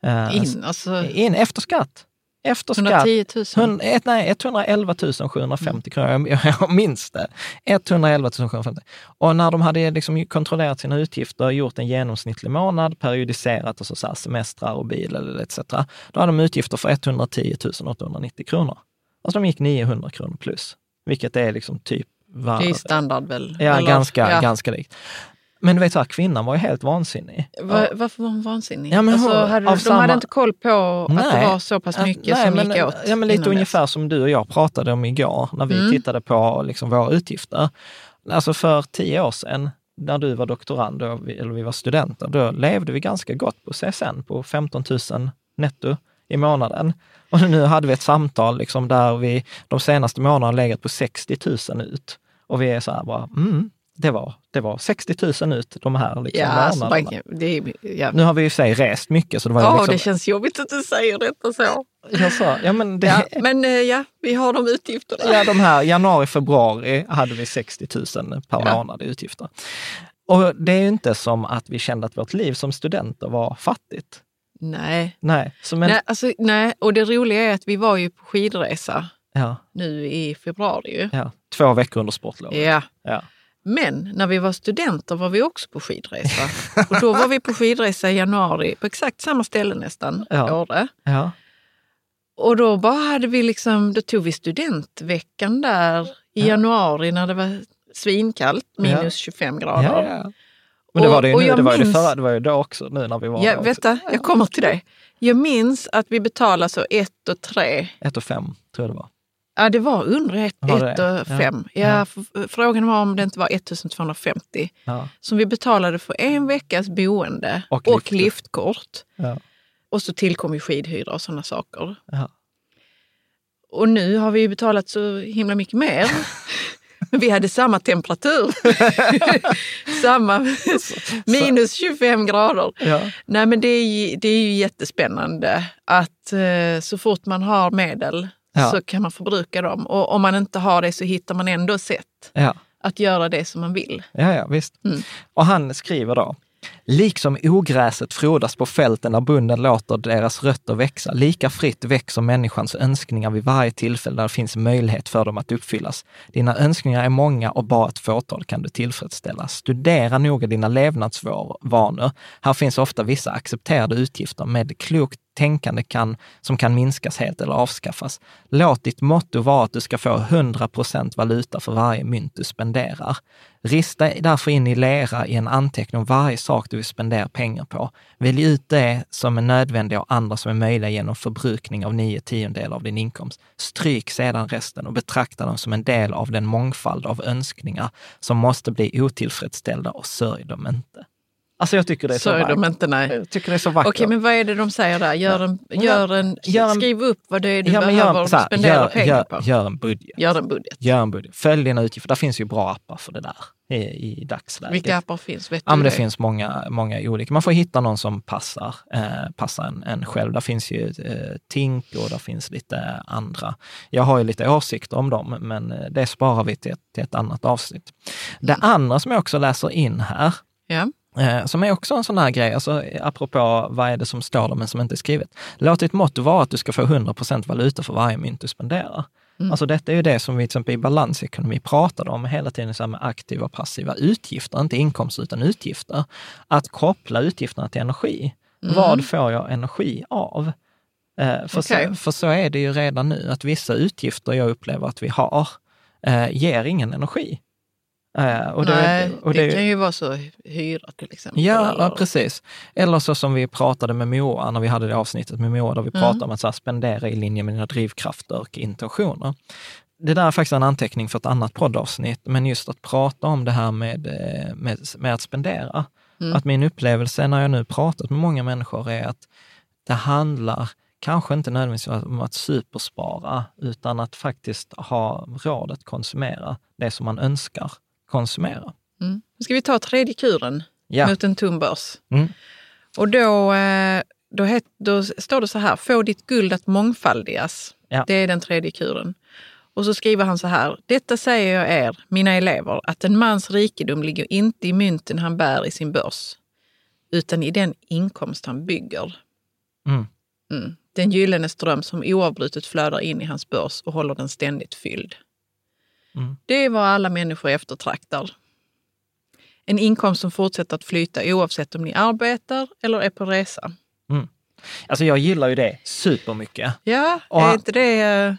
[0.04, 2.06] Eh, In, alltså in efter skatt.
[2.43, 2.86] Efter skatt.
[3.08, 3.45] 110 000.
[3.56, 4.95] Hund- ett, nej, 111
[5.30, 7.27] 750 kronor, jag, jag minns det.
[7.65, 8.82] 111 750.
[9.04, 14.08] Och när de hade liksom kontrollerat sina utgifter, gjort en genomsnittlig månad, periodiserat, alltså så
[14.08, 15.60] här semestrar och bil eller etc.
[16.12, 18.77] Då hade de utgifter för 110 890 kronor.
[19.24, 22.08] Alltså de gick 900 kronor plus, vilket är liksom typ...
[22.34, 23.58] Var, det är standard väl?
[23.60, 24.42] ja, Eller- ganska, ja.
[24.42, 24.96] ganska likt.
[25.64, 27.50] Men du vet, så här, kvinnan var ju helt vansinnig.
[27.62, 28.94] Va, varför var hon vansinnig?
[28.94, 30.70] Ja, men alltså, hon- hade, de samma- hade inte koll på
[31.10, 31.42] att Nej.
[31.42, 32.96] det var så pass Att- mycket nej, som men, gick åt?
[33.08, 33.92] Ja, men lite ungefär dess.
[33.92, 35.92] som du och jag pratade om igår när vi Mm.
[35.92, 37.70] tittade på liksom våra utgifter.
[38.32, 42.52] Alltså för tio år sedan, när du var doktorand, vi, eller vi var studenter, då
[42.52, 45.98] levde vi ganska gott på CSN, på 15 000 netto
[46.32, 46.94] i månaden.
[47.30, 51.38] Och nu hade vi ett samtal liksom där vi de senaste månaderna legat på 60
[51.70, 52.20] 000 ut.
[52.48, 55.15] Och vi är så här bara, mm, det var, det var 60
[55.46, 57.22] 000 ut de här liksom, Ja, alltså, månaderna.
[57.26, 58.12] bara- det, ja.
[58.12, 59.88] Nu har vi ju sig rest mycket, så det var Åh, liksom...
[59.94, 61.86] det känns jobbigt att du säger detta så.
[62.10, 65.34] Jag sa, ja men det, Ja, men eh, ja, vi har de utgifterna.
[65.34, 68.06] Ja, de här januari, februari hade vi 60 000
[68.50, 68.74] per Ja.
[68.76, 69.48] månad i utgifter.
[70.28, 73.56] Och det är ju inte som att vi kände att vårt liv som studenter var
[73.60, 74.22] fattigt.
[74.62, 75.17] Nej.
[75.19, 79.10] Nej, men, nej, alltså, nej, och det roliga är att vi var ju på skidresa
[79.34, 81.10] ja, nu i februari.
[81.13, 82.60] Ja, två veckor under sportlovet.
[82.60, 82.82] Ja.
[83.04, 83.24] Ja.
[83.63, 86.41] Men när vi var studenter var vi också på skidresa.
[86.89, 90.54] och då var vi på skidresa i januari på exakt samma ställe nästan, Ja.
[90.62, 90.88] Åre.
[91.04, 91.32] Ja,
[92.38, 96.02] Och då bara hade vi liksom, då tog vi studentveckan där
[96.34, 96.45] i Ja.
[96.47, 97.60] januari när det var
[97.93, 99.10] svinkallt, minus Ja.
[99.10, 100.34] 25 ja, grader.
[100.93, 102.32] Men det var det ju nu, jag det var ju det minns- förra, det var
[102.32, 104.82] ju då också, nu när vi var Ja, där vänta, jag kommer till det.
[105.19, 107.88] Jag minns att vi betalade så ett och tre.
[108.01, 109.08] Ett och fem, tror jag det var.
[109.56, 111.12] Ja, det var under ett, Var det ett det?
[111.12, 111.38] och Ja.
[111.38, 111.67] fem.
[111.73, 112.45] Ja, Ja.
[112.47, 117.63] Frågan var om det inte var 1250 Ja, som vi betalade för en veckas boende
[117.69, 118.97] Och och, liftkort.
[119.91, 121.95] Och så tillkom ju skidhyra och sådana saker.
[123.71, 126.12] Och nu har vi ju betalat så himla mycket mer.
[127.12, 128.52] Vi hade samma temperatur.
[130.02, 130.39] samma
[131.26, 132.71] minus 25 grader.
[132.80, 133.02] ja.
[133.26, 138.28] Nej men det är, det är ju jättespännande att eh, så fort man har medel
[138.54, 138.71] Ja.
[138.71, 139.88] så kan man förbruka dem.
[139.88, 142.54] Och om man inte har det så hittar man ändå sätt ja.
[142.84, 144.04] att göra det som man vill.
[144.12, 144.74] Ja, ja, visst.
[144.86, 145.02] Mm.
[145.34, 146.36] Och han skriver då,
[146.86, 152.76] Liksom ogräset frodas på fälten när bunden låter deras rötter växa, lika fritt växer människans
[152.76, 156.06] önskningar vid varje tillfälle där det finns möjlighet för dem att uppfyllas.
[156.28, 159.48] Dina önskningar är många och bara ett fåtal kan du tillfredsställa.
[159.48, 162.12] Studera noga dina levnadsvanor.
[162.41, 167.54] Här finns ofta vissa accepterade utgifter med klokt tänkande kan, som kan minskas helt eller
[167.54, 168.20] avskaffas.
[168.50, 173.17] Låt ditt motto vara att du ska få 100% valuta för varje mynt du spenderar.
[173.63, 177.65] Rista därför in i lera i en anteckning om varje sak du vill spendera pengar
[177.65, 177.91] på.
[178.17, 182.19] Välj ut det som är nödvändiga och andra som är möjliga genom förbrukning av nio
[182.19, 183.41] tiondelar av din inkomst.
[183.58, 188.38] Stryk sedan resten och betrakta dem som en del av den mångfald av önskningar som
[188.38, 191.06] måste bli otillfredsställda och sörj dem inte.
[191.62, 192.67] Alltså jag tycker det är så, Så är de vackert.
[192.74, 193.10] inte, nej.
[193.13, 193.89] Jag tycker det är så vackert.
[193.89, 195.13] Okej, men vad är det de säger där?
[195.13, 198.28] Gör en, gör en, Gör en- skriv upp vad det är du Ja, behöver gör,
[198.38, 199.39] här, spendera gör, pengar gör, på.
[199.43, 200.17] gör en budget.
[200.19, 200.76] Gör en budget.
[200.80, 201.36] Gör en budget.
[201.36, 202.08] Följ dina utgifter.
[202.08, 203.36] Där finns ju bra appar för det där
[203.69, 203.76] i,
[204.21, 204.76] i dagsläget.
[204.76, 205.52] Vilka appar finns?
[205.52, 207.34] Vet Ja, men det finns många, många olika.
[207.34, 210.34] Man får hitta någon som passar, eh, passar en, en själv.
[210.34, 213.56] Där finns ju eh, Tink och där finns lite andra.
[213.89, 217.04] Jag har ju lite åsikter om dem, men eh, det sparar vi till ett, till
[217.04, 217.89] ett annat avsnitt.
[218.39, 220.34] Det andra som jag också läser in här,
[220.67, 220.88] Ja.
[221.17, 224.47] Eh, som är också en sån här grej, alltså, apropå vad är det som står
[224.47, 225.30] där men som inte är skrivet.
[225.58, 229.06] Låt ditt motto vara att du ska få 100% valuta för varje mynt du spenderar.
[229.50, 232.74] Alltså detta är ju det som vi till exempel i balansekonomi pratade om hela tiden,
[232.74, 236.04] så här med aktiva och passiva utgifter, inte inkomster utan utgifter.
[236.47, 238.36] Att koppla utgifterna till energi.
[238.60, 240.52] Vad får jag energi av?
[241.21, 241.88] Eh, för, Okej.
[241.88, 245.08] så, för så är det ju redan nu, att vissa utgifter jag upplever att vi
[245.08, 245.47] har
[246.08, 247.39] eh, ger ingen energi.
[248.17, 251.43] Eh, och det, Nej, och det, det- kan ju vara så hyra till exempel.
[251.43, 252.43] Ja, eller- precis.
[252.76, 255.82] Eller så som vi pratade med Moa, när vi hade det avsnittet med Moa, där
[255.82, 256.02] vi Mm.
[256.02, 259.34] pratade om att så här, spendera i linje med dina drivkrafter och intentioner.
[260.00, 263.45] Det där är faktiskt en anteckning för ett annat poddavsnitt, men just att prata om
[263.45, 265.86] det här med, eh, med, med att spendera.
[266.21, 266.36] Mm.
[266.36, 269.17] Att min upplevelse när jag nu pratat med många människor är att
[269.88, 270.69] det handlar
[271.00, 277.06] kanske inte nödvändigtvis om att superspara, utan att faktiskt ha råd att konsumera det som
[277.06, 277.71] man önskar
[278.12, 278.74] konsumera.
[279.02, 279.21] Mm.
[279.39, 281.08] Ska vi ta tredje kuren Ja.
[281.08, 281.97] mot en tom börs.
[282.12, 282.28] Mm.
[282.97, 287.76] Och då, eh, då, het, då står det så här, få ditt guld att mångfaldigas.
[287.89, 288.04] Ja.
[288.08, 289.13] Det är den tredje kuren.
[289.74, 293.52] Och så skriver han så här, detta säger jag er, mina elever, att en mans
[293.52, 296.36] rikedom ligger inte i mynten han bär i sin börs,
[297.12, 299.15] utan i den inkomst han bygger.
[299.88, 300.08] Mm.
[300.52, 300.76] Mm.
[300.93, 305.15] Den gyllene ström som oavbrutet flödar in i hans börs och håller den ständigt fylld.
[306.15, 306.38] Mm.
[306.45, 308.32] Det är vad alla människor eftertraktar.
[309.65, 313.71] En inkomst som fortsätter att flyta oavsett om ni arbetar eller är på resa.
[314.88, 316.74] Alltså jag gillar ju det supermycket.
[316.84, 318.34] Ja, Och är inte det, eh,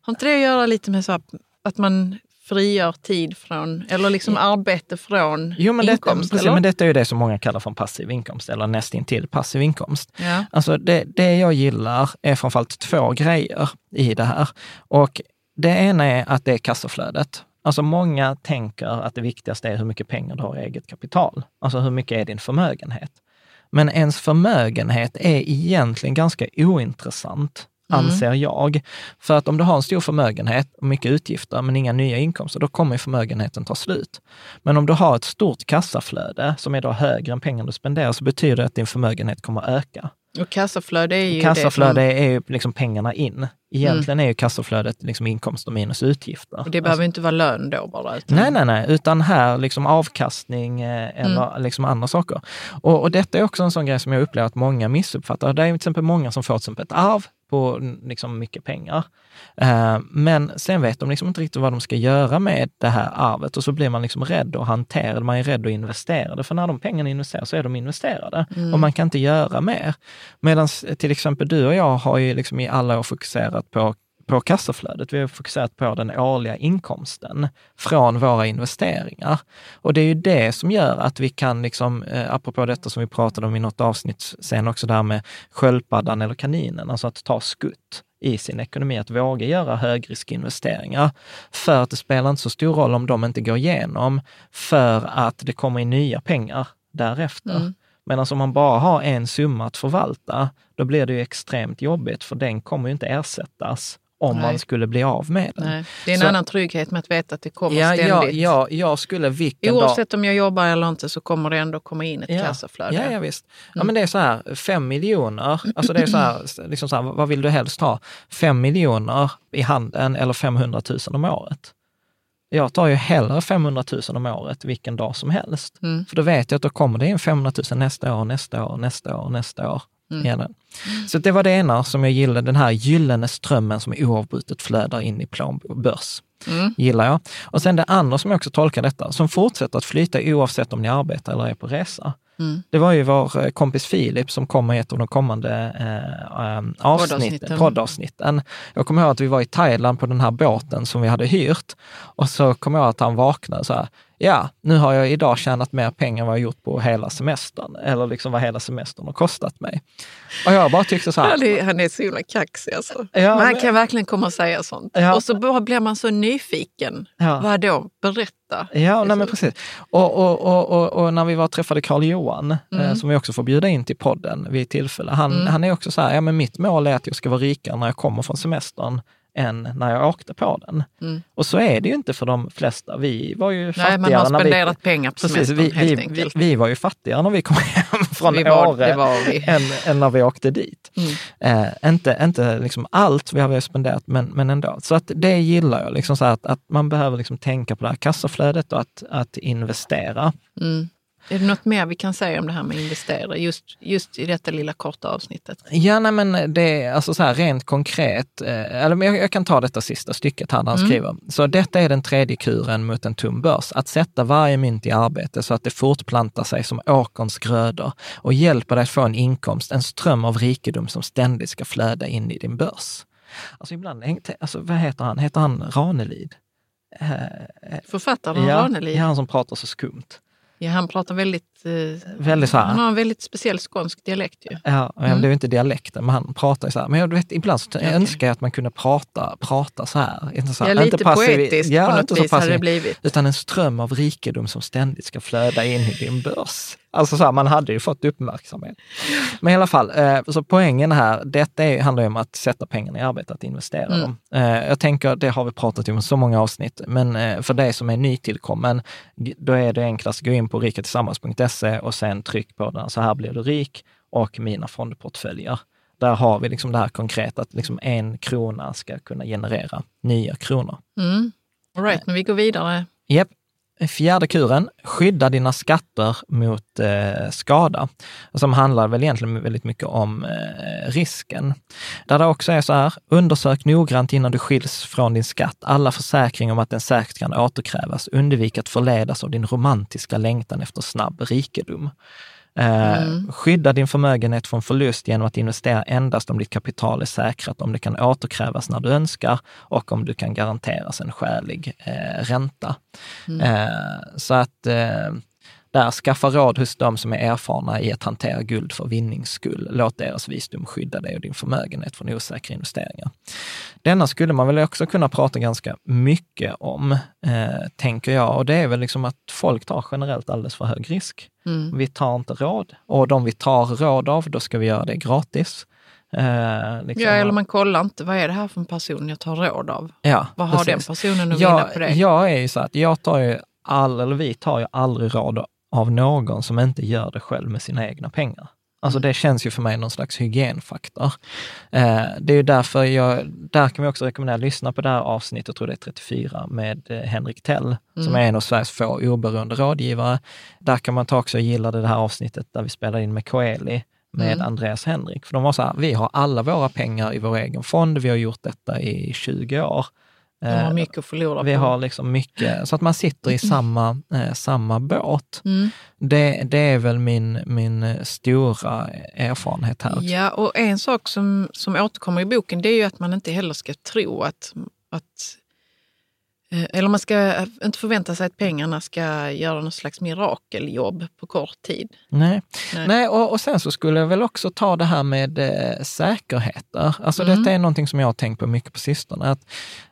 [0.00, 1.34] har inte det att göra lite med så att-
[1.64, 6.30] att man frigör tid från, eller liksom arbete från Jo, men, detta, inkomst?
[6.30, 6.54] precis, eller?
[6.54, 9.62] men detta är ju det som många kallar för en passiv inkomst, eller nästintill passiv
[9.62, 10.12] inkomst.
[10.16, 10.44] Ja.
[10.52, 14.48] Alltså det, det jag gillar är framförallt två grejer i det här.
[14.78, 15.20] Och
[15.56, 17.44] det ena är att det är kassaflödet.
[17.64, 21.42] Alltså många tänker att det viktigaste är hur mycket pengar du har i eget kapital.
[21.60, 23.10] Alltså hur mycket är din förmögenhet?
[23.72, 28.04] Men ens förmögenhet är egentligen ganska ointressant, Mm.
[28.04, 28.80] anser jag.
[29.18, 32.60] För att om du har en stor förmögenhet och mycket utgifter men inga nya inkomster,
[32.60, 34.20] då kommer förmögenheten ta slut.
[34.62, 38.12] Men om du har ett stort kassaflöde som är då högre än pengarna du spenderar,
[38.12, 40.10] så betyder det att din förmögenhet kommer att öka.
[40.38, 43.46] Och kassaflöde är ju Kassaflöde det som, är ju liksom pengarna in.
[43.74, 46.60] Egentligen är ju kassaflödet liksom inkomster minus utgifter.
[46.60, 48.16] och det behöver inte vara lön då bara.
[48.16, 52.40] Utan, Nej, nej, nej, utan här liksom avkastning eh, eller liksom andra saker.
[52.82, 55.52] Och, och detta är också en sån grej som jag upplever att många missuppfattar.
[55.52, 58.64] Det är till exempel många som får till exempel ett arv på mm, liksom mycket
[58.64, 59.04] pengar.
[59.56, 63.10] Eh, men sen vet de liksom inte riktigt vad de ska göra med det här
[63.14, 65.24] arvet och så blir man liksom rädd att hantera det.
[65.24, 68.46] Man är rädd att investera det, för när de pengarna investeras så är de investerade
[68.72, 69.94] och man kan inte göra mer.
[70.40, 73.94] Medan till exempel du och jag har ju liksom i alla år fokuserat på
[74.30, 75.12] på kassaflödet.
[75.12, 79.40] Vi har fokuserat på den årliga inkomsten från våra investeringar.
[79.74, 83.00] Och det är ju det som gör att vi kan, liksom, eh, apropå detta som
[83.00, 87.06] vi pratade om i något avsnitt sen också, det här med sköldpaddan eller kaninen, alltså
[87.06, 91.10] att ta skutt i sin ekonomi, att våga göra högriskinvesteringar.
[91.50, 95.38] För att det spelar inte så stor roll om de inte går igenom, för att
[95.38, 97.56] det kommer in nya pengar därefter.
[97.56, 97.74] Mm.
[98.06, 102.24] Medan om man bara har en summa att förvalta, då blir det ju extremt jobbigt,
[102.24, 104.44] för den kommer ju inte ersättas om Nej.
[104.46, 105.64] man skulle bli av med den.
[105.68, 108.16] Nej, det är en Så- annan trygghet med att veta att det kommer Ja, ja,
[108.18, 108.36] ständigt.
[108.42, 109.82] ja, jag skulle vilken dag...
[109.82, 112.42] Oavsett om jag jobbar eller inte så kommer det ändå komma in ett Ja.
[112.44, 112.94] kassaflöde.
[112.94, 113.44] Ja, ja, visst.
[113.74, 116.96] Ja, men det är så här, fem miljoner, alltså det är så här, liksom så
[116.96, 118.00] här, vad vill du helst ha?
[118.32, 121.74] Fem miljoner i handen eller 500 000 om året?
[122.52, 125.78] Jag tar ju hellre 500 000 om året vilken dag som helst.
[125.82, 126.04] Mm.
[126.06, 128.76] För då vet jag att då kommer det in 500 000 nästa år, nästa år,
[128.76, 129.82] nästa år, nästa år.
[130.10, 131.08] Mm.
[131.08, 135.00] Så det var det ena som jag gillade, den här gyllene strömmen som oavbrutet flödar
[135.00, 136.22] in i plånbok börs.
[136.46, 136.74] Mm.
[136.78, 137.20] Gillar jag.
[137.42, 140.82] Och sen det andra som jag också tolkar detta, som fortsätter att flyta oavsett om
[140.82, 142.14] ni arbetar eller är på resa.
[142.40, 142.62] Mm.
[142.70, 146.56] Det var ju vår eh, kompis Filip som kommer i ett av de kommande eh,
[146.56, 148.42] eh, avsnitt, Poddavsnitten.
[148.74, 151.26] Jag kommer ihåg att vi var i Thailand på den här båten som vi hade
[151.26, 155.10] hyrt och så kommer jag ihåg att han vaknade så här, ja, nu har jag
[155.10, 158.60] idag tjänat mer pengar än vad jag gjort på hela semestern, eller liksom vad hela
[158.60, 159.82] semestern har kostat mig.
[160.46, 163.06] Och jag bara tyckte så här, Han är, han är så himla kaxig alltså.
[163.12, 164.92] Ja, men han men- kan verkligen komma och säga sånt.
[164.94, 165.14] Ja.
[165.14, 167.06] Och så blir man så nyfiken.
[167.16, 167.40] Ja.
[167.40, 167.88] Vad då?
[168.50, 168.78] Berätta.
[168.78, 169.54] Ja, nej, men precis.
[169.90, 172.84] Och, och, och, och, och när vi var träffade Carl Johan, Mm.
[172.84, 175.90] eh, som vi också får bjuda in till podden vid tillfälle, han, han är också
[175.90, 178.22] så här, ja men mitt mål är att jag ska vara rikare när jag kommer
[178.22, 179.00] från semestern
[179.40, 180.84] än när jag åkte på den.
[181.02, 181.22] Mm.
[181.34, 182.96] Och så är det ju inte för de flesta.
[182.96, 185.70] Vi var ju fattigare Nej, man har när spenderat vi, pengar på Precis, semestern vi,
[185.70, 188.96] helt vi, vi, vi var ju fattigare när vi kom hem från Vi var- Åre
[188.96, 189.16] var.
[189.48, 190.90] Än, än när vi åkte dit.
[191.40, 191.64] Mm.
[191.66, 194.78] Eh, inte inte liksom allt vi har spenderat, men, men ändå.
[194.82, 197.88] Så att det gillar jag, liksom så att, att man behöver liksom tänka på det
[197.88, 200.32] här kassaflödet och att, att investera.
[200.60, 200.88] Mm.
[201.28, 204.26] Är det något mer vi kan säga om det här med investera just, just i
[204.26, 205.58] detta lilla korta avsnittet?
[205.70, 209.44] Ja, nej, men det är alltså så här rent konkret, eh, eller jag, jag kan
[209.44, 211.16] ta detta sista stycket här när han skriver.
[211.28, 214.90] Så detta är den tredje kuren mot en tom börs, att sätta varje mynt i
[214.90, 219.14] arbete så att det fortplantar sig som åkerns grödor och hjälper dig att få en
[219.14, 223.06] inkomst, en ström av rikedom som ständigt ska flöda in i din börs.
[223.58, 224.04] Alltså ibland,
[224.40, 225.18] alltså, vad heter han?
[225.18, 226.34] Heter han Ranelid?
[227.88, 230.06] Författaren ja, Ranelid, ja, han som pratar så skumt.
[230.62, 231.49] Ja, han pratar väldigt...
[231.64, 232.64] Eh, Väldigt så här.
[232.64, 234.56] han har en väldigt speciell skånsk dialekt ju.
[234.64, 235.20] Ja, mm.
[235.20, 236.88] det är ju inte dialekten, men han pratar ju så här.
[236.88, 240.30] Men jag vet, ibland så önskar jag att man kunde prata, prata så här.
[240.34, 242.60] Inte så här Ja, lite inte passiv- poetiskt ja, på något vis hade det passiv,
[242.60, 242.98] blivit.
[243.02, 246.76] Utan en ström av rikedom som ständigt ska flöda in i din börs.
[246.92, 248.76] Alltså så här, man hade ju fått uppmärksamhet.
[249.40, 252.66] Men i alla fall, eh, så poängen här, detta är, handlar ju om att sätta
[252.66, 254.00] pengarna i arbete, att investera Mm.
[254.00, 254.16] dem.
[254.34, 257.72] Eh, jag tänker, det har vi pratat om i så många avsnitt, men för dig
[257.72, 258.82] som är nytillkommen,
[259.38, 260.58] då är det enklast att gå in på
[261.50, 265.60] rikatillsammans.se och sen tryck på den, så här blir du rik och mina fondportföljer.
[265.98, 270.36] Där har vi liksom det här konkreta, att liksom en krona ska kunna generera nya
[270.36, 270.78] kronor.
[271.00, 271.32] Mm.
[271.76, 272.86] All right, men vi går vidare.
[273.08, 273.28] Japp.
[273.88, 277.88] Fjärde kuren, skydda dina skatter mot eh, skada.
[278.34, 281.54] Som handlar väl egentligen väldigt mycket om eh, risken.
[282.06, 285.92] Där det också är så här, undersök noggrant innan du skiljs från din skatt alla
[285.92, 288.08] försäkringar om att den säkert kan återkrävas.
[288.08, 291.90] Undvik att förledas av din romantiska längtan efter snabb rikedom.
[292.54, 297.62] Eh, Skydda din förmögenhet från förlust genom att investera endast om ditt kapital är säkrat,
[297.62, 302.24] om det kan återkrävas när du önskar och om du kan garanteras en skälig eh,
[302.24, 302.76] ränta.
[303.42, 303.68] Eh,
[304.16, 305.12] så att eh,
[305.72, 309.68] Där, skaffa råd hos de som är erfarna i att hantera guld för vinnings skull.
[309.70, 313.10] Låt deras visdom skydda dig och din förmögenhet från osäkra investeringar.
[313.82, 316.98] Denna skulle man väl också kunna prata ganska mycket om, eh,
[317.76, 318.36] tänker jag.
[318.36, 321.28] Och det är väl liksom att folk tar generellt alldeles för hög risk.
[321.46, 321.78] Mm.
[321.78, 322.72] Vi tar inte råd.
[322.86, 325.66] Och de vi tar råd av, då ska vi göra det gratis.
[326.12, 329.18] Eh, liksom, Ja, eller man kollar inte, vad är det här för en person jag
[329.20, 329.92] tar råd av?
[330.02, 330.86] ja, Vad har den precis.
[330.86, 331.92] personen att vinna jag, på det?
[331.92, 335.38] Jag är ju så att jag tar ju all, eller vi tar ju aldrig råd
[335.70, 338.48] av någon som inte gör det själv med sina egna pengar.
[338.82, 339.08] Alltså Mm.
[339.08, 341.12] det känns ju för mig någon slags hygienfaktor.
[341.72, 344.88] Eh, det är ju därför jag, där kan vi också rekommendera att lyssna på det
[344.88, 348.14] här avsnittet, jag tror det är 34, med eh, Henrik Tell, som Mm.
[348.14, 350.18] är en av Sveriges få oberoende rådgivare.
[350.60, 353.28] Där kan man ta också, jag gillade det här avsnittet där vi spelade in med
[353.28, 354.46] Coeli, med Mm.
[354.46, 355.26] Andreas Henrik.
[355.26, 358.08] För de var så här, vi har alla våra pengar i vår egen fond, vi
[358.08, 359.86] har gjort detta i 20 år.
[360.40, 361.60] De har Eh, mycket att förlora vi på.
[361.60, 365.42] har liksom mycket, så att man sitter i samma, eh, samma båt.
[365.44, 365.70] Mm.
[365.98, 369.98] Det, det är väl min, min eh, stora erfarenhet här.
[370.00, 373.32] Ja, och en sak som, som återkommer i boken det är ju att man inte
[373.32, 374.52] heller ska tro att,
[374.90, 375.36] att
[376.52, 381.62] eller man ska inte förvänta sig att pengarna ska göra något slags mirakeljobb på kort
[381.62, 381.88] tid.
[382.08, 382.42] Nej,
[382.74, 382.88] Nej.
[382.88, 386.94] Nej och, och sen så skulle jag väl också ta det här med eh, säkerheter.
[387.04, 387.38] Alltså Mm.
[387.38, 389.30] detta är någonting som jag har tänkt på mycket på sistone.
[389.30, 389.40] Att,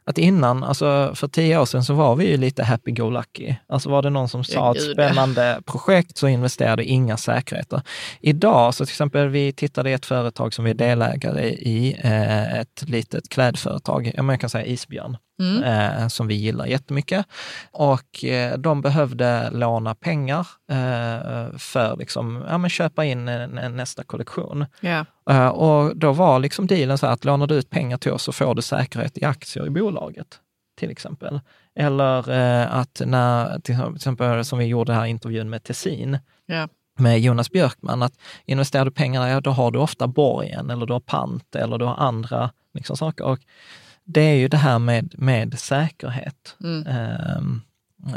[0.05, 3.55] att innan, alltså för tio år sedan så var vi ju lite happy-go-lucky.
[3.69, 7.83] Alltså var det någon som sa ett spännande projekt så investerade inga säkerheter.
[8.21, 12.55] Idag, så till exempel vi tittade i ett företag som vi är delägare i, eh,
[12.55, 15.63] ett litet klädföretag, jag kan säga Isbjörn Mm.
[15.63, 17.27] eh, som vi gillar jättemycket.
[17.71, 24.05] Och eh, de behövde låna pengar eh, för liksom, ja, köpa in en, en nästa
[24.05, 24.67] kollektion.
[25.31, 28.23] Eh, och då var liksom dealen så här att lånar du ut pengar till oss
[28.23, 30.27] så får du säkerhet i aktier i bolaget,
[30.79, 31.41] till exempel.
[31.79, 36.69] Eller eh, att när, till exempel som vi gjorde här intervjun med Tessin, Ja.
[36.99, 40.93] med Jonas Björkman, att investerar du pengarna, ja, då har du ofta borgen eller du
[40.93, 43.25] har pant eller du har andra liksom, saker.
[43.25, 43.39] Och
[44.09, 46.57] det är ju det här med, med säkerhet.
[46.65, 46.87] Mm.
[46.87, 47.61] Ehm,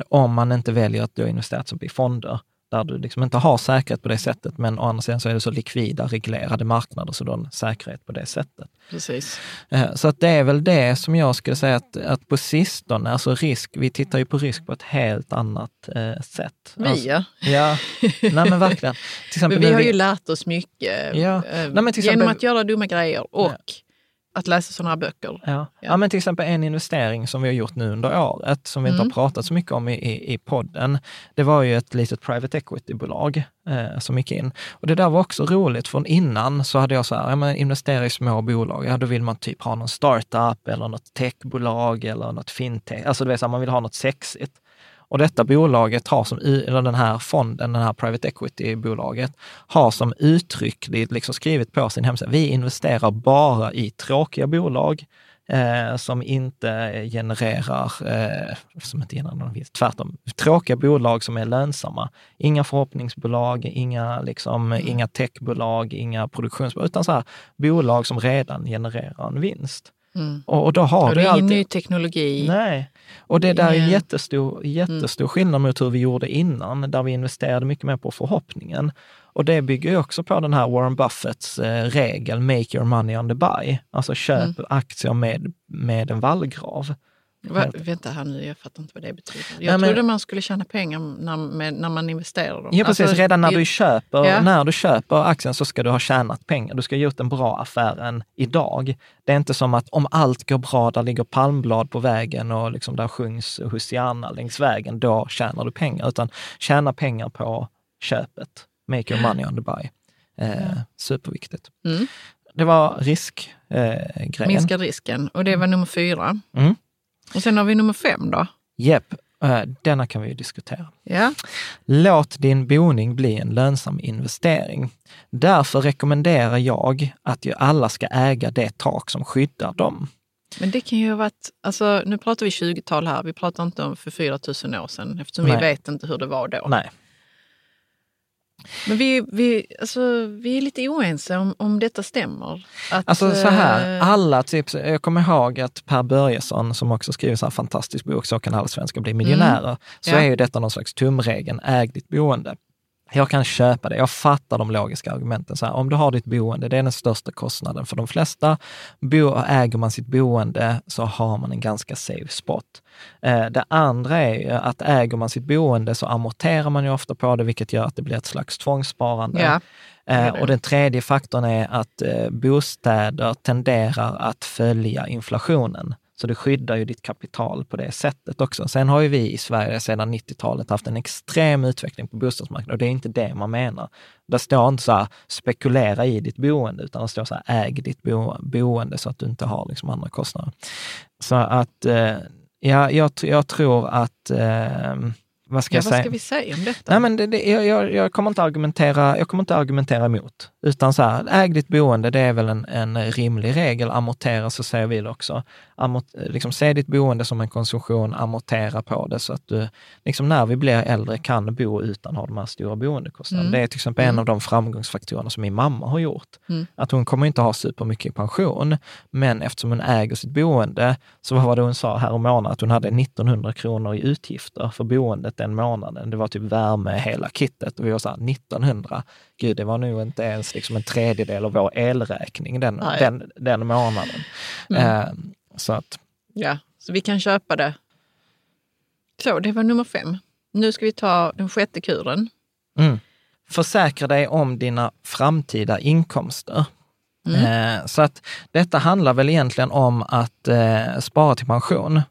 [0.10, 2.40] om man inte väljer att då investera i fonder,
[2.72, 5.34] där du liksom inte har säkerhet på det sättet, men å andra sidan så är
[5.34, 8.68] det så likvida, reglerade marknader, så du har en säkerhet på det sättet.
[8.90, 9.40] Precis.
[9.70, 13.10] Eh, Så att det är väl det som jag skulle säga att, att på sistone,
[13.10, 16.74] alltså risk, vi tittar ju på risk på ett helt annat eh, sätt.
[16.76, 17.24] Vi alltså, ja.
[17.42, 17.78] Ja,
[18.22, 18.96] nej men verkligen.
[19.32, 21.36] Till exempel Men vi har vi- ju lärt oss mycket Ja.
[21.46, 23.52] eh, Nej, men till genom exempel- att göra dumma grejer och
[24.34, 25.42] att läsa sådana här böcker.
[25.46, 25.66] Ja.
[25.82, 25.98] Ja.
[25.98, 29.02] men till exempel en investering som vi har gjort nu under året, som vi inte
[29.02, 29.12] Mm.
[29.12, 30.98] har pratat så mycket om i, i, i podden,
[31.36, 34.52] det var ju ett litet private equity-bolag eh, som gick in.
[34.72, 37.56] Och det där var också roligt, för innan så hade jag så här, ja, men
[37.56, 42.04] investera i små bolag, ja då vill man typ ha någon startup eller något techbolag
[42.06, 44.54] eller något fintech, alltså vet, så här, man vill ha något sexigt.
[45.12, 49.32] Och detta bolaget har som, eller den här fonden, den här private equity-bolaget,
[49.68, 55.06] har som uttryckligt liksom skrivit på sin hemsida, vi investerar bara i tråkiga bolag
[55.50, 56.70] eh, som inte
[57.12, 62.10] genererar, eh, som inte genererar någon vinst, tvärtom, tråkiga bolag som är lönsamma.
[62.38, 64.88] Inga förhoppningsbolag, inga, liksom, Mm.
[64.88, 67.24] inga techbolag, inga produktionsbolag, utan så här,
[67.58, 69.92] bolag som redan genererar en vinst.
[70.16, 70.44] Mm.
[70.46, 71.50] Och, och då har Och det är ingen alltid...
[71.58, 72.46] ny teknologi.
[72.48, 77.04] Nej, och det där är Ingen- jättestor, jättestor skillnad mot hur vi gjorde innan, där
[77.04, 78.92] vi investerade mycket mer på förhoppningen.
[79.34, 83.18] Och det bygger ju också på den här Warren Buffetts eh, regel, make your money
[83.18, 83.78] on the buy.
[83.92, 86.94] Alltså köp aktier med, med en vallgrav.
[87.44, 89.46] Va, vänta här nu, jag fattar inte vad det betyder.
[89.60, 92.70] Jag Ja, men- trodde man skulle tjäna pengar när, med, när man investerar dem.
[92.72, 93.02] Ja, precis.
[93.02, 94.42] Alltså, Redan när du, köper, Ja.
[94.42, 96.76] när du köper aktien så ska du ha tjänat pengar.
[96.76, 98.96] Du ska ha gjort en bra affär än idag.
[99.26, 102.72] Det är inte som att om allt går bra, där ligger palmblad på vägen och
[102.72, 106.08] liksom där sjungs Hosianna längs vägen, då tjänar du pengar.
[106.10, 106.30] Utan
[106.60, 107.68] tjäna pengar på
[108.04, 108.50] köpet.
[108.88, 109.90] Make your money on the buy.
[110.38, 111.68] Eh, superviktigt.
[111.86, 112.08] Mm.
[112.54, 114.34] Det var riskgrejen.
[114.40, 114.48] Eh.
[114.48, 115.28] Minska risken.
[115.28, 116.40] Och det var nummer fyra.
[116.58, 116.76] Mm.
[117.36, 118.48] Och sen har vi nummer fem då.
[118.78, 119.14] Japp,
[119.44, 120.88] eh, denna kan vi ju diskutera.
[121.04, 121.34] Ja.
[121.86, 124.92] Låt din boning bli en lönsam investering.
[125.30, 130.08] Därför rekommenderar jag att ju alla ska äga det tak som skyddar dem.
[130.60, 133.84] Men det kan ju ha varit, alltså nu pratar vi 20-tal här, vi pratar inte
[133.84, 135.56] om för 4 000 år sedan eftersom Nej.
[135.56, 136.68] vi vet inte hur det var då.
[136.70, 136.92] Nej,
[138.88, 142.66] Men vi, vi, alltså, vi är lite oense om, om detta stämmer.
[142.92, 144.74] Att, alltså så här, eh, alla tips.
[144.74, 148.54] Jag kommer ihåg att Per Börjesson, som också skriver så här fantastisk bok, Så kan
[148.54, 150.18] alla svenskar bli miljonärer, så Ja.
[150.18, 152.56] är ju detta någon slags tumregeln, äg ditt boende.
[153.14, 153.96] Jag kan köpa det.
[153.96, 155.58] Jag fattar de logiska argumenten.
[155.58, 157.86] Så här, om du har ditt boende, det är den största kostnaden.
[157.86, 158.58] För de flesta,
[159.00, 162.66] bo, äger man sitt boende så har man en ganska safe spot.
[163.22, 167.36] Eh, det andra är att äger man sitt boende så amorterar man ju ofta på
[167.36, 169.42] det, vilket gör att det blir ett slags tvångssparande.
[169.42, 169.60] Ja.
[170.06, 175.96] Eh, och den tredje faktorn är att eh, bostäder tenderar att följa inflationen.
[176.22, 178.68] Så det skyddar ju ditt kapital på det sättet också.
[178.68, 182.78] Sen har ju vi i Sverige sedan 90-talet haft en extrem utveckling på bostadsmarknaden och
[182.78, 183.90] det är inte det man menar.
[184.28, 187.72] Där står inte så här, spekulera i ditt boende, utan det står så här, äg
[187.72, 190.52] ditt bo, boende så att du inte har liksom andra kostnader.
[191.24, 192.18] Så att, eh,
[192.60, 194.96] ja, jag, jag tror att, eh,
[195.50, 196.92] vad ska Ja, vad ska vi säga om detta?
[196.92, 200.51] Nej, men det, det, jag, jag, jag, kommer inte argumentera, jag kommer inte argumentera emot.
[200.64, 203.92] Utan så här, äg ditt boende, det är väl en, en rimlig regel.
[203.92, 205.44] Amortera, så säger vi det också.
[205.76, 209.68] Amort, liksom, se ditt boende som en konsumtion, amortera på det så att du,
[210.06, 213.48] liksom när vi blir äldre, kan bo utan att ha de här stora boendekostnaderna.
[213.48, 213.60] Mm.
[213.60, 216.30] Det är till exempel en av de framgångsfaktorerna som min mamma har gjort.
[216.50, 216.68] Mm.
[216.76, 218.78] Att hon kommer inte ha supermycket i pension,
[219.12, 222.52] men eftersom hon äger sitt boende, så vad var det hon sa här om månaden?
[222.52, 226.10] Att hon hade 1900 kronor i utgifter för boendet den månaden.
[226.10, 227.80] Det var typ värme, hela kittet.
[227.80, 229.04] Och vi var så här, 1900,
[229.42, 233.00] gud det var nog inte ens liksom en tredjedel av vår elräkning den, Nej.
[233.00, 234.22] den, den månaden.
[234.70, 234.84] Mm.
[234.84, 235.08] Eh,
[235.56, 236.00] så att,
[236.34, 237.74] Ja, så vi kan köpa det.
[239.24, 240.18] Så, det var nummer fem.
[240.54, 242.30] Nu ska vi ta den sjätte kuren.
[242.80, 243.00] mm.
[243.50, 246.66] Försäkra dig om dina framtida inkomster.
[247.28, 247.46] Mm.
[247.80, 248.22] Eh, så att
[248.52, 252.02] detta handlar väl egentligen om att eh, spara till pension.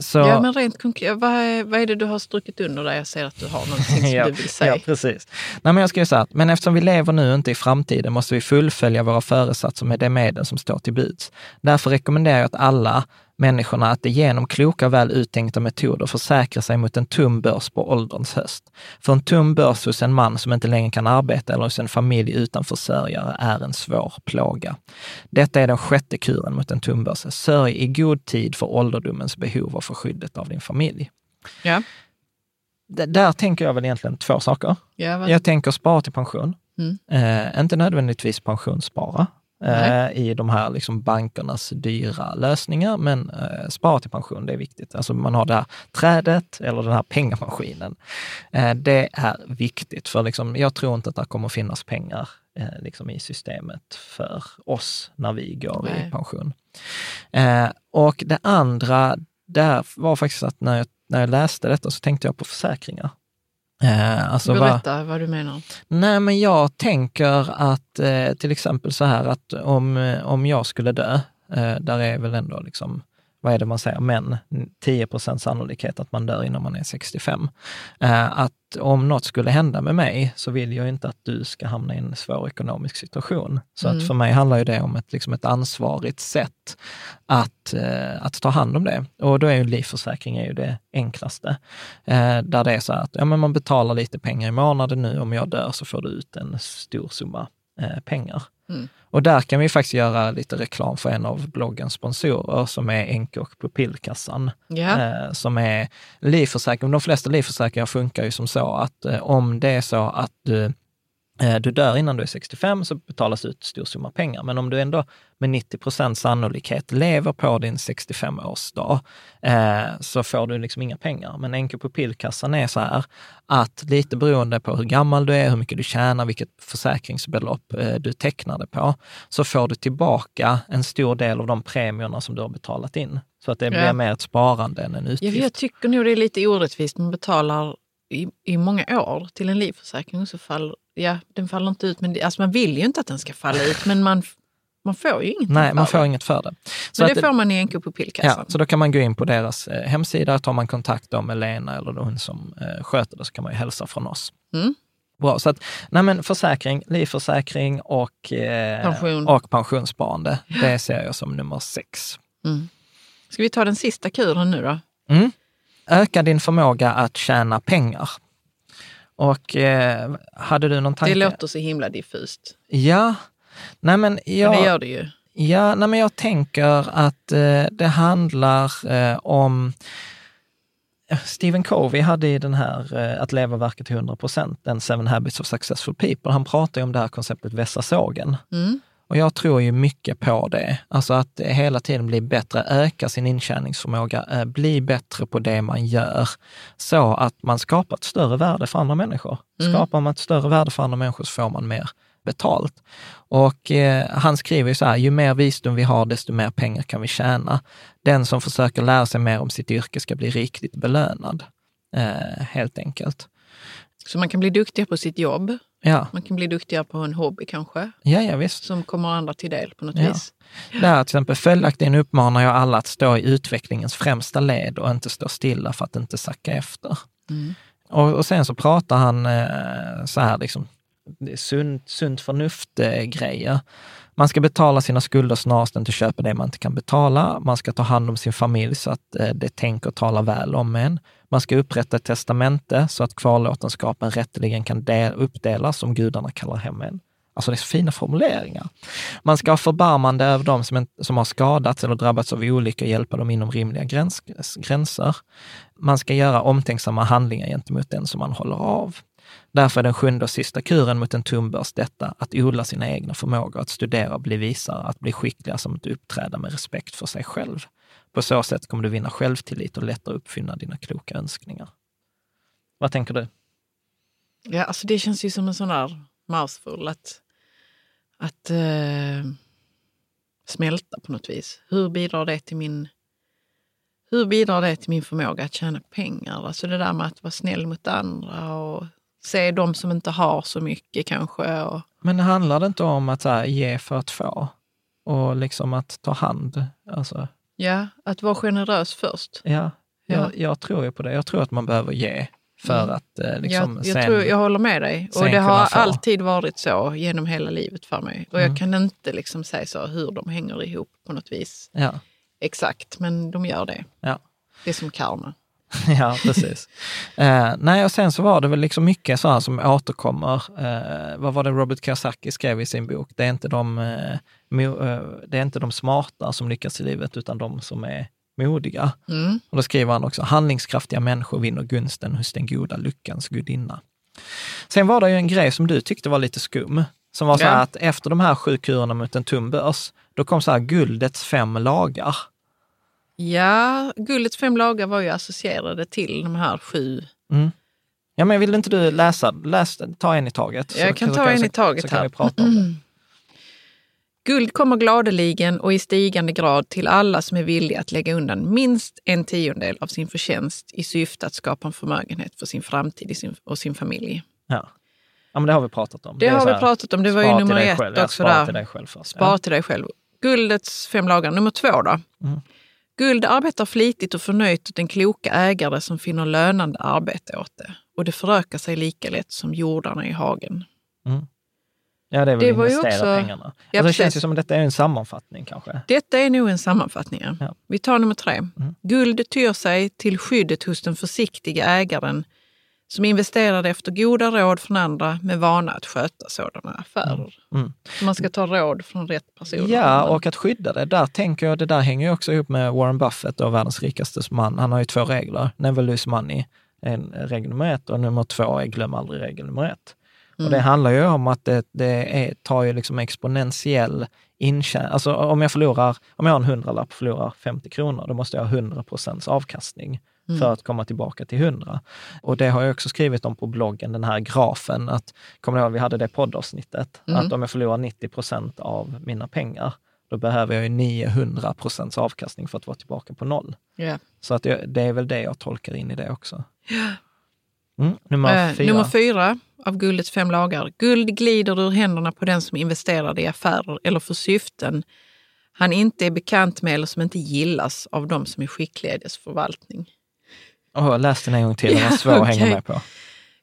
[0.00, 2.94] Så, Ja, men rent konkret, vad är, vad är det du har strukit under där?
[2.94, 4.74] Jag ser att du har någonting som ja, du vill säga.
[4.74, 5.28] Ja, precis.
[5.62, 8.12] Nej, men jag ska ju säga att, men eftersom vi lever nu inte i framtiden
[8.12, 11.32] måste vi fullfölja våra föresatser med de medel som står till buds.
[11.60, 13.04] Därför rekommenderar jag att alla
[13.40, 17.70] människorna att de genom kloka och väl uttänkta metoder försäkrar sig mot en tum börs
[17.70, 18.64] på ålderns höst.
[19.00, 21.88] För en tum börs hos en man som inte längre kan arbeta eller hos en
[21.88, 24.76] familj utan försörjare är en svår plåga.
[25.30, 27.18] Detta är den sjätte kuren mot en tum börs.
[27.34, 31.10] Sörj i god tid för ålderdomens behov och för skyddet av din familj.
[31.62, 31.82] Ja.
[32.88, 34.76] D- där tänker jag väl egentligen två saker.
[34.96, 36.56] Ja, Jag tänker spara till pension.
[36.78, 36.98] Mm.
[37.54, 39.26] Eh, inte nödvändigtvis pensionsspara
[39.64, 44.56] eh, i de här liksom bankernas dyra lösningar, men eh, spara till pension, det är
[44.56, 44.94] viktigt.
[44.94, 47.96] Alltså man har det här trädet eller den här pengamaskinen.
[48.52, 52.82] Eh, det är viktigt, för liksom, jag tror inte att det kommer finnas pengar eh,
[52.82, 56.10] liksom i systemet för oss när vi går i Nej.
[56.10, 56.52] pension.
[57.32, 62.00] Eh, och det andra där var faktiskt att när jag, när jag läste detta så
[62.00, 63.10] tänkte jag på försäkringar.
[63.82, 65.62] Eh, alltså vad- berätta vad du menar.
[65.88, 70.66] Nej, men jag tänker att eh, till exempel så här att om, eh, om jag
[70.66, 71.14] skulle dö,
[71.52, 73.02] eh, där är väl ändå liksom,
[73.40, 74.36] vad är det man säger, men
[74.84, 77.48] 10% sannolikhet att man dör innan man är 65.
[78.00, 81.66] Eh, att om något skulle hända med mig så vill jag inte att du ska
[81.66, 83.60] hamna i en svår ekonomisk situation.
[83.74, 83.98] Så Mm.
[83.98, 86.76] att för mig handlar det om ett, liksom ett ansvarigt sätt
[87.26, 89.04] att, eh, att ta hand om det.
[89.22, 91.48] Och då är ju livförsäkring är ju det enklaste.
[92.04, 95.20] Eh, där det är så att ja, men man betalar lite pengar i månaden nu,
[95.20, 97.48] om jag dör så får du ut en stor summa
[97.80, 98.42] eh, pengar.
[98.70, 98.88] Mm.
[99.12, 103.18] Och där kan vi faktiskt göra lite reklam för en av bloggens sponsorer som är
[103.18, 104.50] NK och Pupillkassan.
[104.68, 105.00] Ja.
[105.00, 105.88] Eh, som är
[106.20, 106.90] livförsäkring.
[106.90, 110.72] De flesta livförsäkringar funkar ju som så att eh, om det är så att du
[111.60, 114.42] du dör innan du är 65 så betalas ut stor summa pengar.
[114.42, 115.04] Men om du ändå
[115.38, 118.98] med 90 procents sannolikhet lever på din 65-årsdag
[119.42, 121.38] eh, så får du liksom inga pengar.
[121.38, 123.04] Men NK Pupillkassan är så här
[123.46, 127.94] att lite beroende på hur gammal du är, hur mycket du tjänar, vilket försäkringsbelopp eh,
[127.94, 128.94] du tecknade på,
[129.28, 133.20] så får du tillbaka en stor del av de premierna som du har betalat in.
[133.44, 133.92] Så att det blir Ja.
[133.92, 135.36] mer ett sparande än en Ja, utgift.
[135.36, 136.98] jag tycker nog det är lite orättvist.
[136.98, 137.76] Man betalar
[138.10, 142.00] i, i många år till en livförsäkring och så faller ja, den faller inte ut.
[142.00, 144.22] Men det, alltså man vill ju inte att den ska falla ut, men man,
[144.84, 146.54] man får ju ingenting Nej, man får inget för det.
[146.92, 148.38] Så Men att det får man i NK Pupillkassan.
[148.38, 151.22] Ja, så då kan man gå in på deras eh, hemsida, tar man kontakt då
[151.22, 154.32] med Lena eller hon som eh, sköter det, så kan man ju hälsa från oss.
[154.54, 154.74] Mm.
[155.20, 159.28] Bra, så att nej men försäkring, livförsäkring och, eh, Pension.
[159.28, 162.18] och pensionssparande, det ser jag som nummer sex.
[162.44, 162.68] Mm.
[163.28, 164.78] Ska vi ta den sista kuren nu då?
[165.14, 165.32] Mm.
[165.86, 168.10] Öka din förmåga att tjäna pengar.
[169.20, 171.14] Och eh, hade du någon tanke?
[171.14, 172.40] Det låter så himla diffust.
[172.68, 173.14] Ja,
[173.80, 174.50] nej men jag...
[174.50, 175.08] Men det gör det ju.
[175.32, 179.72] Ja, nej men jag tänker att eh, det handlar eh, om
[181.24, 185.06] Stephen Covey hade i den här eh, Att leva verka till 100 procent, den Seven
[185.06, 188.36] Habits of Successful People, han pratar ju om det här konceptet vässa sågen.
[188.52, 188.80] Mm.
[189.10, 190.78] Och jag tror ju mycket på det.
[190.88, 195.86] Alltså att hela tiden bli bättre, öka sin intjäningsförmåga, eh, bli bättre på det man
[195.86, 196.28] gör.
[196.76, 199.38] Så att man skapar ett större värde för andra människor.
[199.60, 199.72] Mm.
[199.72, 201.90] Skapar man ett större värde för andra människor så får man mer
[202.24, 202.82] betalt.
[203.12, 206.82] Och eh, han skriver ju så här, ju mer visdom vi har, desto mer pengar
[206.82, 207.60] kan vi tjäna.
[208.04, 211.44] Den som försöker lära sig mer om sitt yrke ska bli riktigt belönad.
[211.96, 213.28] Eh, helt enkelt.
[214.06, 215.58] Så man kan bli duktigare på sitt jobb.
[215.82, 218.64] Ja, Man kan bli duktigare på en hobby kanske, ja, ja visst.
[218.64, 220.08] som kommer andra till del på något Ja.
[220.08, 220.32] vis.
[220.80, 225.10] Där till exempel följaktligen uppmanar jag alla att stå i utvecklingens främsta led och inte
[225.10, 226.98] stå stilla för att inte sacka efter.
[227.30, 227.54] Mm.
[227.90, 230.68] Och, och sen så pratar han eh, så här, liksom,
[231.36, 233.60] sunt, sunt förnuft-grejer.
[234.14, 237.40] Man ska betala sina skulder snarast än till köpa det man inte kan betala.
[237.40, 240.54] Man ska ta hand om sin familj så att eh, det tänker och talar väl
[240.54, 241.00] om en.
[241.30, 246.82] Man ska upprätta ett testamente så att kvarlåtenskapen rätteligen kan uppdelas om gudarna kallar hem
[246.82, 247.00] en.
[247.34, 248.68] Alltså det är så fina formuleringar.
[249.22, 252.86] Man ska ha förbarmande över dem som, en, som har skadats eller drabbats av olyckor
[252.86, 254.22] och hjälpa dem inom rimliga gräns,
[254.56, 255.16] gränser.
[255.78, 258.96] Man ska göra omtänksamma handlingar gentemot den som man håller av.
[259.52, 263.14] Därför är den sjunde och sista kuren mot en tumbörs detta, att odla sina egna
[263.14, 267.06] förmågor, att studera och bli visare, att bli skickligare som att uppträda med respekt för
[267.06, 267.64] sig själv.
[268.12, 271.68] På så sätt kommer du vinna självtillit och lättare uppfinna dina kloka önskningar.
[272.78, 273.28] Vad tänker du?
[274.42, 277.20] Ja, alltså det känns ju som en sån där mouthful att,
[278.16, 279.32] att uh,
[280.46, 281.60] smälta på något vis.
[281.68, 282.88] Hur bidrar det till min
[284.10, 286.46] hur bidrar det till min förmåga att tjäna pengar?
[286.46, 288.86] Alltså det där med att vara snäll mot andra och
[289.24, 291.62] se de som inte har så mycket kanske.
[291.62, 294.48] Och, Men handlar det inte om att så här, ge för att få?
[295.04, 296.64] Och liksom att ta hand?
[296.90, 299.40] Alltså, ja, att vara generös först.
[299.44, 299.70] ja,
[300.06, 300.16] Ja.
[300.16, 301.12] Jag, jag tror ju på det.
[301.12, 302.26] Jag tror att man behöver ge
[302.60, 302.94] för Mm.
[302.96, 304.04] att eh, liksom jag, jag, sen...
[304.06, 305.10] tror, jag håller med dig.
[305.14, 305.78] Och det har få.
[305.78, 308.28] alltid varit så genom hela livet för mig.
[308.32, 308.50] Och Mm.
[308.50, 311.70] jag kan inte liksom säga så hur de hänger ihop på något vis.
[311.72, 311.92] Ja,
[312.40, 313.84] Exakt, men de gör det.
[314.00, 314.18] ja.
[314.64, 315.34] Det är som karma.
[315.98, 316.68] ja, precis.
[317.16, 320.34] eh, nej, och sen så var det väl liksom mycket så här som återkommer.
[320.58, 323.10] Eh, vad var det Robert Kiyosaki skrev i sin bok?
[323.16, 324.18] Det är inte de, eh,
[324.50, 328.08] mo, eh, det är inte de smarta som lyckas i livet, utan de som är
[328.42, 328.92] modiga.
[329.08, 329.40] Mm.
[329.50, 333.80] Och då skriver han också, handlingskraftiga människor vinner gunsten hos den goda lyckans gudinna.
[334.68, 336.84] Sen var det ju en grej som du tyckte var lite skum,
[337.16, 337.58] som var så här Ja.
[337.62, 341.56] att efter de här sju kurerna mot en tumbörs, då kom så här guldets fem
[341.56, 342.16] lagar.
[343.20, 347.02] Ja, guldets fem lagar var ju associerade till de här sju.
[347.32, 347.50] Mm.
[348.14, 350.78] Ja, men vill inte du läsa, läs, ta en i taget?
[350.78, 352.04] Jag kan ta en i taget så kan här.
[352.04, 352.74] vi prata om det.
[354.24, 358.54] Guld kommer gladeligen och i stigande grad till alla som är villiga att lägga undan
[358.54, 363.34] minst en tiondel av sin förtjänst i syfte att skapa en förmögenhet för sin framtid
[363.44, 364.22] och sin familj.
[364.46, 364.68] Ja.
[365.32, 366.18] ja, men det har vi pratat om.
[366.18, 367.96] Det, är har så vi pratat om, det var ju nummer ett själv.
[367.96, 368.14] Ja, också.
[368.14, 368.44] spara där.
[368.44, 369.10] till dig själv först.
[369.10, 369.38] Spara Ja.
[369.38, 369.86] till dig själv.
[370.22, 371.30] Guldets fem lagar.
[371.30, 372.00] Nummer två då.
[372.24, 372.40] Mm.
[373.00, 377.74] Guld arbetar flitigt och förnöjt åt den kloka ägare som finner lönande arbete åt det.
[377.96, 380.64] Och det förökar sig lika lätt som jordarna i hagen.
[382.08, 383.52] Ja, det är väl Det var ju investera också- pengarna.
[383.70, 385.80] Ja, alltså, det känns ju som att detta är en sammanfattning kanske.
[385.88, 387.22] Detta är nog en sammanfattning.
[387.40, 387.54] Ja.
[387.68, 388.32] Vi tar nummer tre.
[388.36, 388.74] Mm.
[388.82, 392.24] Guld tyr sig till skyddet hos den försiktiga ägaren
[392.92, 397.34] som investerade efter goda råd från andra med vana att sköta sådana affärer.
[397.54, 397.72] Mm.
[397.98, 399.68] Så man ska ta råd från rätt personer.
[399.68, 400.84] Ja, och att skydda det.
[400.84, 404.20] Där tänker jag, det där hänger ju också ihop med Warren Buffett och världens rikaste
[404.30, 404.58] man.
[404.58, 405.50] Han har ju två regler.
[405.56, 406.44] Never lose money,
[406.82, 409.96] en regel nummer ett och nummer två är glöm aldrig regel nummer ett.
[410.44, 414.06] Och det handlar ju om att det, det är, tar ju liksom exponentiell
[414.38, 414.88] intjäning.
[414.92, 418.36] Alltså om jag förlorar, om jag har en hundralapp och förlorar 50 kronor, då måste
[418.36, 420.00] jag ha 100 procents avkastning
[420.38, 421.80] för att komma tillbaka till 100.
[422.22, 424.88] Och det har jag också skrivit om på bloggen, den här grafen.
[424.88, 428.94] Att, kommer ni ihåg, vi hade det poddavsnittet, att om jag förlorar 90 procent av
[429.06, 429.74] mina pengar,
[430.10, 433.56] då behöver jag ju 900 procents avkastning för att vara tillbaka på noll.
[433.76, 433.98] Ja.
[434.20, 436.44] Så att jag, det är väl det jag tolkar in i det också.
[437.78, 438.72] Mm, nummer Eh, fyra.
[438.72, 440.72] Nummer fyra av guldets fem lagar.
[440.78, 444.82] Guld glider ur händerna på den som investerade i affärer eller för syften
[445.60, 448.98] han inte är bekant med eller som inte gillas av de som är skickliga i
[448.98, 449.90] dess förvaltning.
[450.74, 452.80] Jag läste den en gång till, den var svår att hänga med på.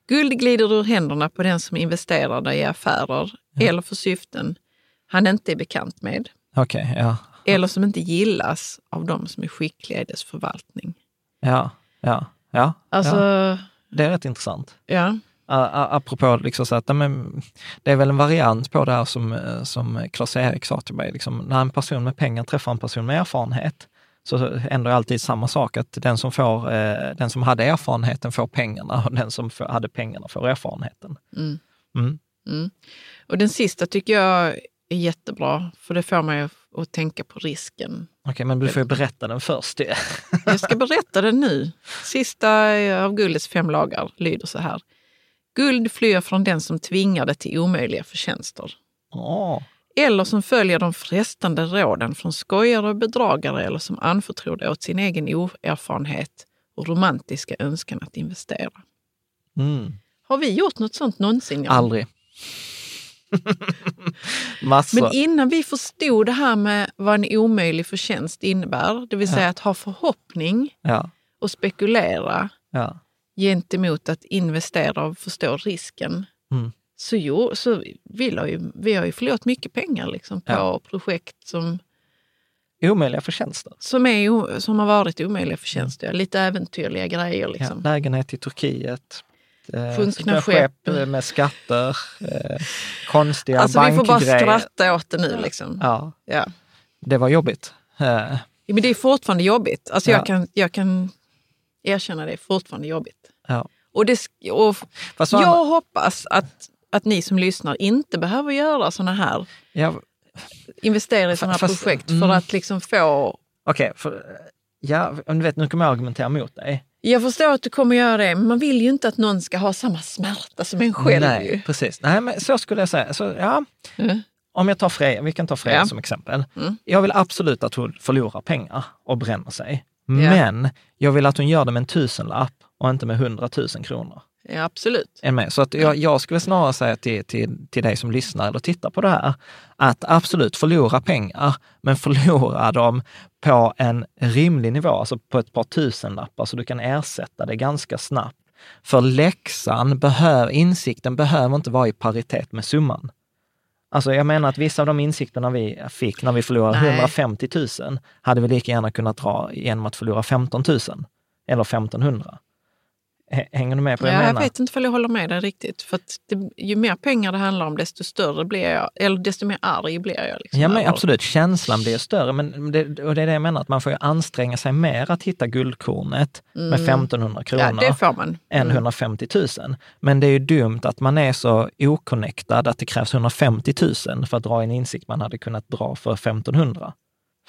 [0.07, 4.55] Guld glider ur händerna på den som investerade i affärer eller för syften
[5.07, 7.17] han inte är bekant med Okej, ja.
[7.45, 10.93] eller som inte gillas av de som är skickliga i dess förvaltning.
[11.39, 11.69] Ja,
[12.01, 12.73] ja, ja.
[12.89, 13.57] Alltså, ja.
[13.89, 14.75] Det är rätt intressant.
[14.85, 15.17] ja.
[15.49, 17.41] Apropå liksom så att, men,
[17.83, 21.11] det är väl en variant på det här som, eh, som Klas-Erik sa till mig.
[21.11, 23.87] Liksom, när en person med pengar träffar en person med erfarenhet,
[24.27, 28.47] så händer alltid samma sak, att den som, får, eh, den som hade erfarenheten får
[28.47, 31.17] pengarna och den som får, hade pengarna får erfarenheten.
[31.35, 31.59] Mm.
[32.47, 32.69] Mm.
[33.27, 34.47] Och den sista tycker jag
[34.89, 36.41] är jättebra, för det får mig
[36.77, 38.07] att, tänka på risken.
[38.29, 39.81] Okej, men du får berätta den först.
[40.45, 41.71] Jag ska berätta den nu.
[42.03, 42.71] Sista
[43.03, 44.81] av guldets fem lagar lyder så här.
[45.55, 48.73] Guld flyr från den som tvingar det till omöjliga förtjänster.
[49.13, 49.63] Åh,
[49.97, 54.81] Eller som följer de frestande råden från skojare och bedragare eller som anförtror det åt
[54.83, 56.45] sin egen oerfarenhet
[56.75, 58.71] och romantiska önskan att investera.
[59.57, 59.93] mm.
[60.27, 61.63] Har vi gjort något sånt någonsin?
[61.63, 61.75] Jan?
[61.75, 62.07] Aldrig.
[64.63, 65.01] Massor.
[65.01, 69.49] Men innan vi förstod det här med vad en omöjlig förtjänst innebär, det vill säga
[69.49, 71.09] att ha förhoppning Ja,
[71.41, 72.99] och spekulera ja.
[73.39, 76.71] gentemot att investera och förstå risken, Mm.
[76.97, 80.79] Så, jo, så vi, la ju, vi har ju förlorat mycket pengar liksom på Ja.
[80.89, 81.79] projekt som,
[82.81, 83.73] Omöjliga förtjänster.
[83.79, 86.13] som, är, som har varit omöjliga förtjänster.
[86.13, 87.41] Lite äventyrliga grejer.
[87.41, 87.81] Ja, Liksom.
[87.81, 89.23] lägenhet i Turkiet.
[89.73, 90.87] Eh, Sjunkna med skepp.
[90.87, 91.97] eh, med skatter.
[92.21, 92.57] Eh,
[93.11, 94.39] konstiga Alltså vi får bara bankgrejer.
[94.39, 95.39] skratta åt det nu.
[95.43, 95.79] Liksom.
[95.83, 96.45] Ja, Ja.
[97.01, 97.73] det var jobbigt.
[97.99, 98.05] Eh,
[98.69, 99.89] Ja, Men det är fortfarande jobbigt.
[99.91, 100.17] Alltså Ja.
[100.17, 101.09] jag, kan, jag kan
[101.83, 103.29] erkänna det är fortfarande jobbigt.
[103.47, 103.67] ja.
[103.93, 104.19] Och, det,
[104.51, 104.75] och
[105.31, 109.93] jag hoppas att, att ni som lyssnar inte behöver göra såna här, ja,
[110.81, 112.21] investera i såna här Fast- projekt mm.
[112.21, 113.37] för att liksom få...
[113.69, 114.23] Okej, för
[114.79, 116.83] ja, du vet, nu kommer jag argumentera mot dig.
[117.01, 119.57] Jag förstår att du kommer göra det, men man vill ju inte att någon ska
[119.57, 121.25] ha samma smärta som en själv.
[121.25, 121.61] Nej, ju.
[121.61, 122.01] precis.
[122.01, 123.13] Nej, men så skulle jag säga.
[123.13, 123.63] Så, ja,
[123.97, 124.21] Mm.
[124.53, 125.85] Om jag tar Freja, vi kan ta Freja Ja.
[125.85, 126.45] som exempel.
[126.55, 126.77] Mm.
[126.83, 129.85] Jag vill absolut att hon förlorar pengar och bränner sig.
[130.07, 134.21] Men jag vill att hon gör det med en tusenlapp och inte med hundratusen kronor.
[134.49, 135.19] Ja, absolut.
[135.21, 135.53] Är med?
[135.53, 138.89] Så att jag, jag skulle snarare säga till, till, till dig som lyssnar eller tittar
[138.89, 139.33] på det här,
[139.75, 143.01] att absolut förlora pengar, men förlora dem
[143.41, 147.97] på en rimlig nivå, alltså på ett par tusenlappar, så du kan ersätta det ganska
[147.97, 148.37] snabbt.
[148.83, 153.11] För läxan, behöver, insikten behöver inte vara i paritet med summan.
[153.91, 156.89] Alltså jag menar att vissa av de insikterna vi fick när vi förlorade Nej.
[156.89, 160.79] 150 000 hade vi lika gärna kunnat dra genom att förlora 15 000
[161.47, 162.39] eller 1500.
[163.51, 164.41] Hänger du med på vad Ja, jag jag menar?
[164.41, 165.81] vet inte om jag håller med dig riktigt.
[165.81, 165.99] För
[166.29, 168.89] det, ju mer pengar det handlar om, desto större blir jag.
[168.95, 170.37] Eller desto mer arg blir jag.
[170.41, 171.21] Liksom, Ja, men absolut.
[171.21, 172.33] Känslan blir större.
[172.33, 175.11] Men det, och det är det jag menar, att man får ju anstränga sig mer
[175.11, 177.77] att hitta guldkornet med 1500 kronor Mm.
[177.81, 178.37] Ja, det man.
[178.51, 178.71] än Mm.
[178.73, 179.75] 150 000.
[179.99, 183.73] Men det är ju dumt att man är så oconnectad att det krävs 150
[184.07, 186.93] 000 för att dra en insikt man hade kunnat dra för 1500.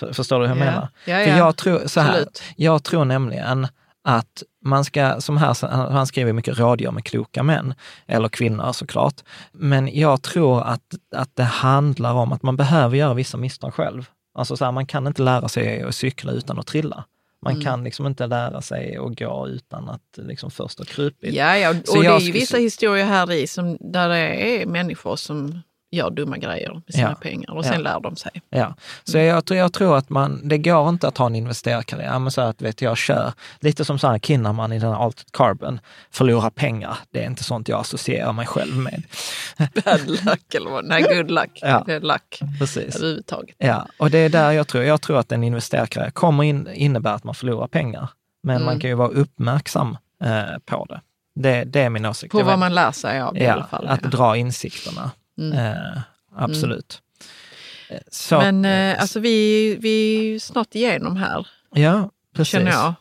[0.00, 0.70] För, förstår du hur jag Ja.
[0.70, 0.88] menar?
[1.04, 1.38] Ja, För ja.
[1.38, 2.42] jag tror, så här, Absolut.
[2.56, 3.66] jag tror nämligen
[4.08, 7.74] att man ska, som här, han skriver mycket rådgör med kloka män,
[8.06, 9.14] eller kvinnor såklart.
[9.52, 10.82] Men jag tror att,
[11.16, 14.06] att det handlar om att man behöver göra vissa misstag själv.
[14.34, 17.04] Alltså så här, man kan inte lära sig att cykla utan att trilla.
[17.42, 17.64] Man Mm.
[17.64, 21.34] kan liksom inte lära sig att gå utan att liksom först ha krupit.
[21.34, 21.74] Ja, ja.
[21.84, 24.16] Så och det är ju vissa historier här i som, där det
[24.62, 27.14] är människor som gör dumma grejer med sina Ja.
[27.14, 27.80] pengar och sen Ja.
[27.80, 28.42] lär de sig.
[28.50, 28.74] Ja,
[29.04, 32.18] så jag, tror- jag tror att man, det går inte att ha en investerarkarriär, ja,
[32.18, 35.32] men så att vet jag kör, lite som så här Kinnaman i den här Altered
[35.32, 35.80] Carbon,
[36.10, 39.02] förlora pengar, det är inte sånt jag associerar mig själv med.
[39.84, 40.84] Bad luck eller vad?
[40.84, 41.58] Nej, good luck.
[41.62, 41.82] Ja.
[41.86, 42.96] Det är luck Precis.
[42.96, 43.56] överhuvudtaget.
[43.58, 47.14] Ja, och det är där jag tror, jag tror att en investerarkarriär kommer in, innebära
[47.14, 48.08] att man förlorar pengar.
[48.42, 48.66] Men Mm.
[48.66, 51.00] man kan ju vara uppmärksam eh, på det.
[51.34, 51.64] det.
[51.64, 52.32] Det är min åsikt.
[52.32, 53.86] På Jag vad man lär sig av det i ja, alla fall.
[53.88, 54.08] att ja.
[54.08, 55.10] dra insikterna.
[55.38, 55.58] Mm.
[55.58, 56.00] Eh,
[56.36, 57.02] absolut.
[57.90, 62.52] Eh, Så, Men eh, alltså vi, vi är ju snart igenom här, ja, precis.
[62.52, 62.94] känner jag.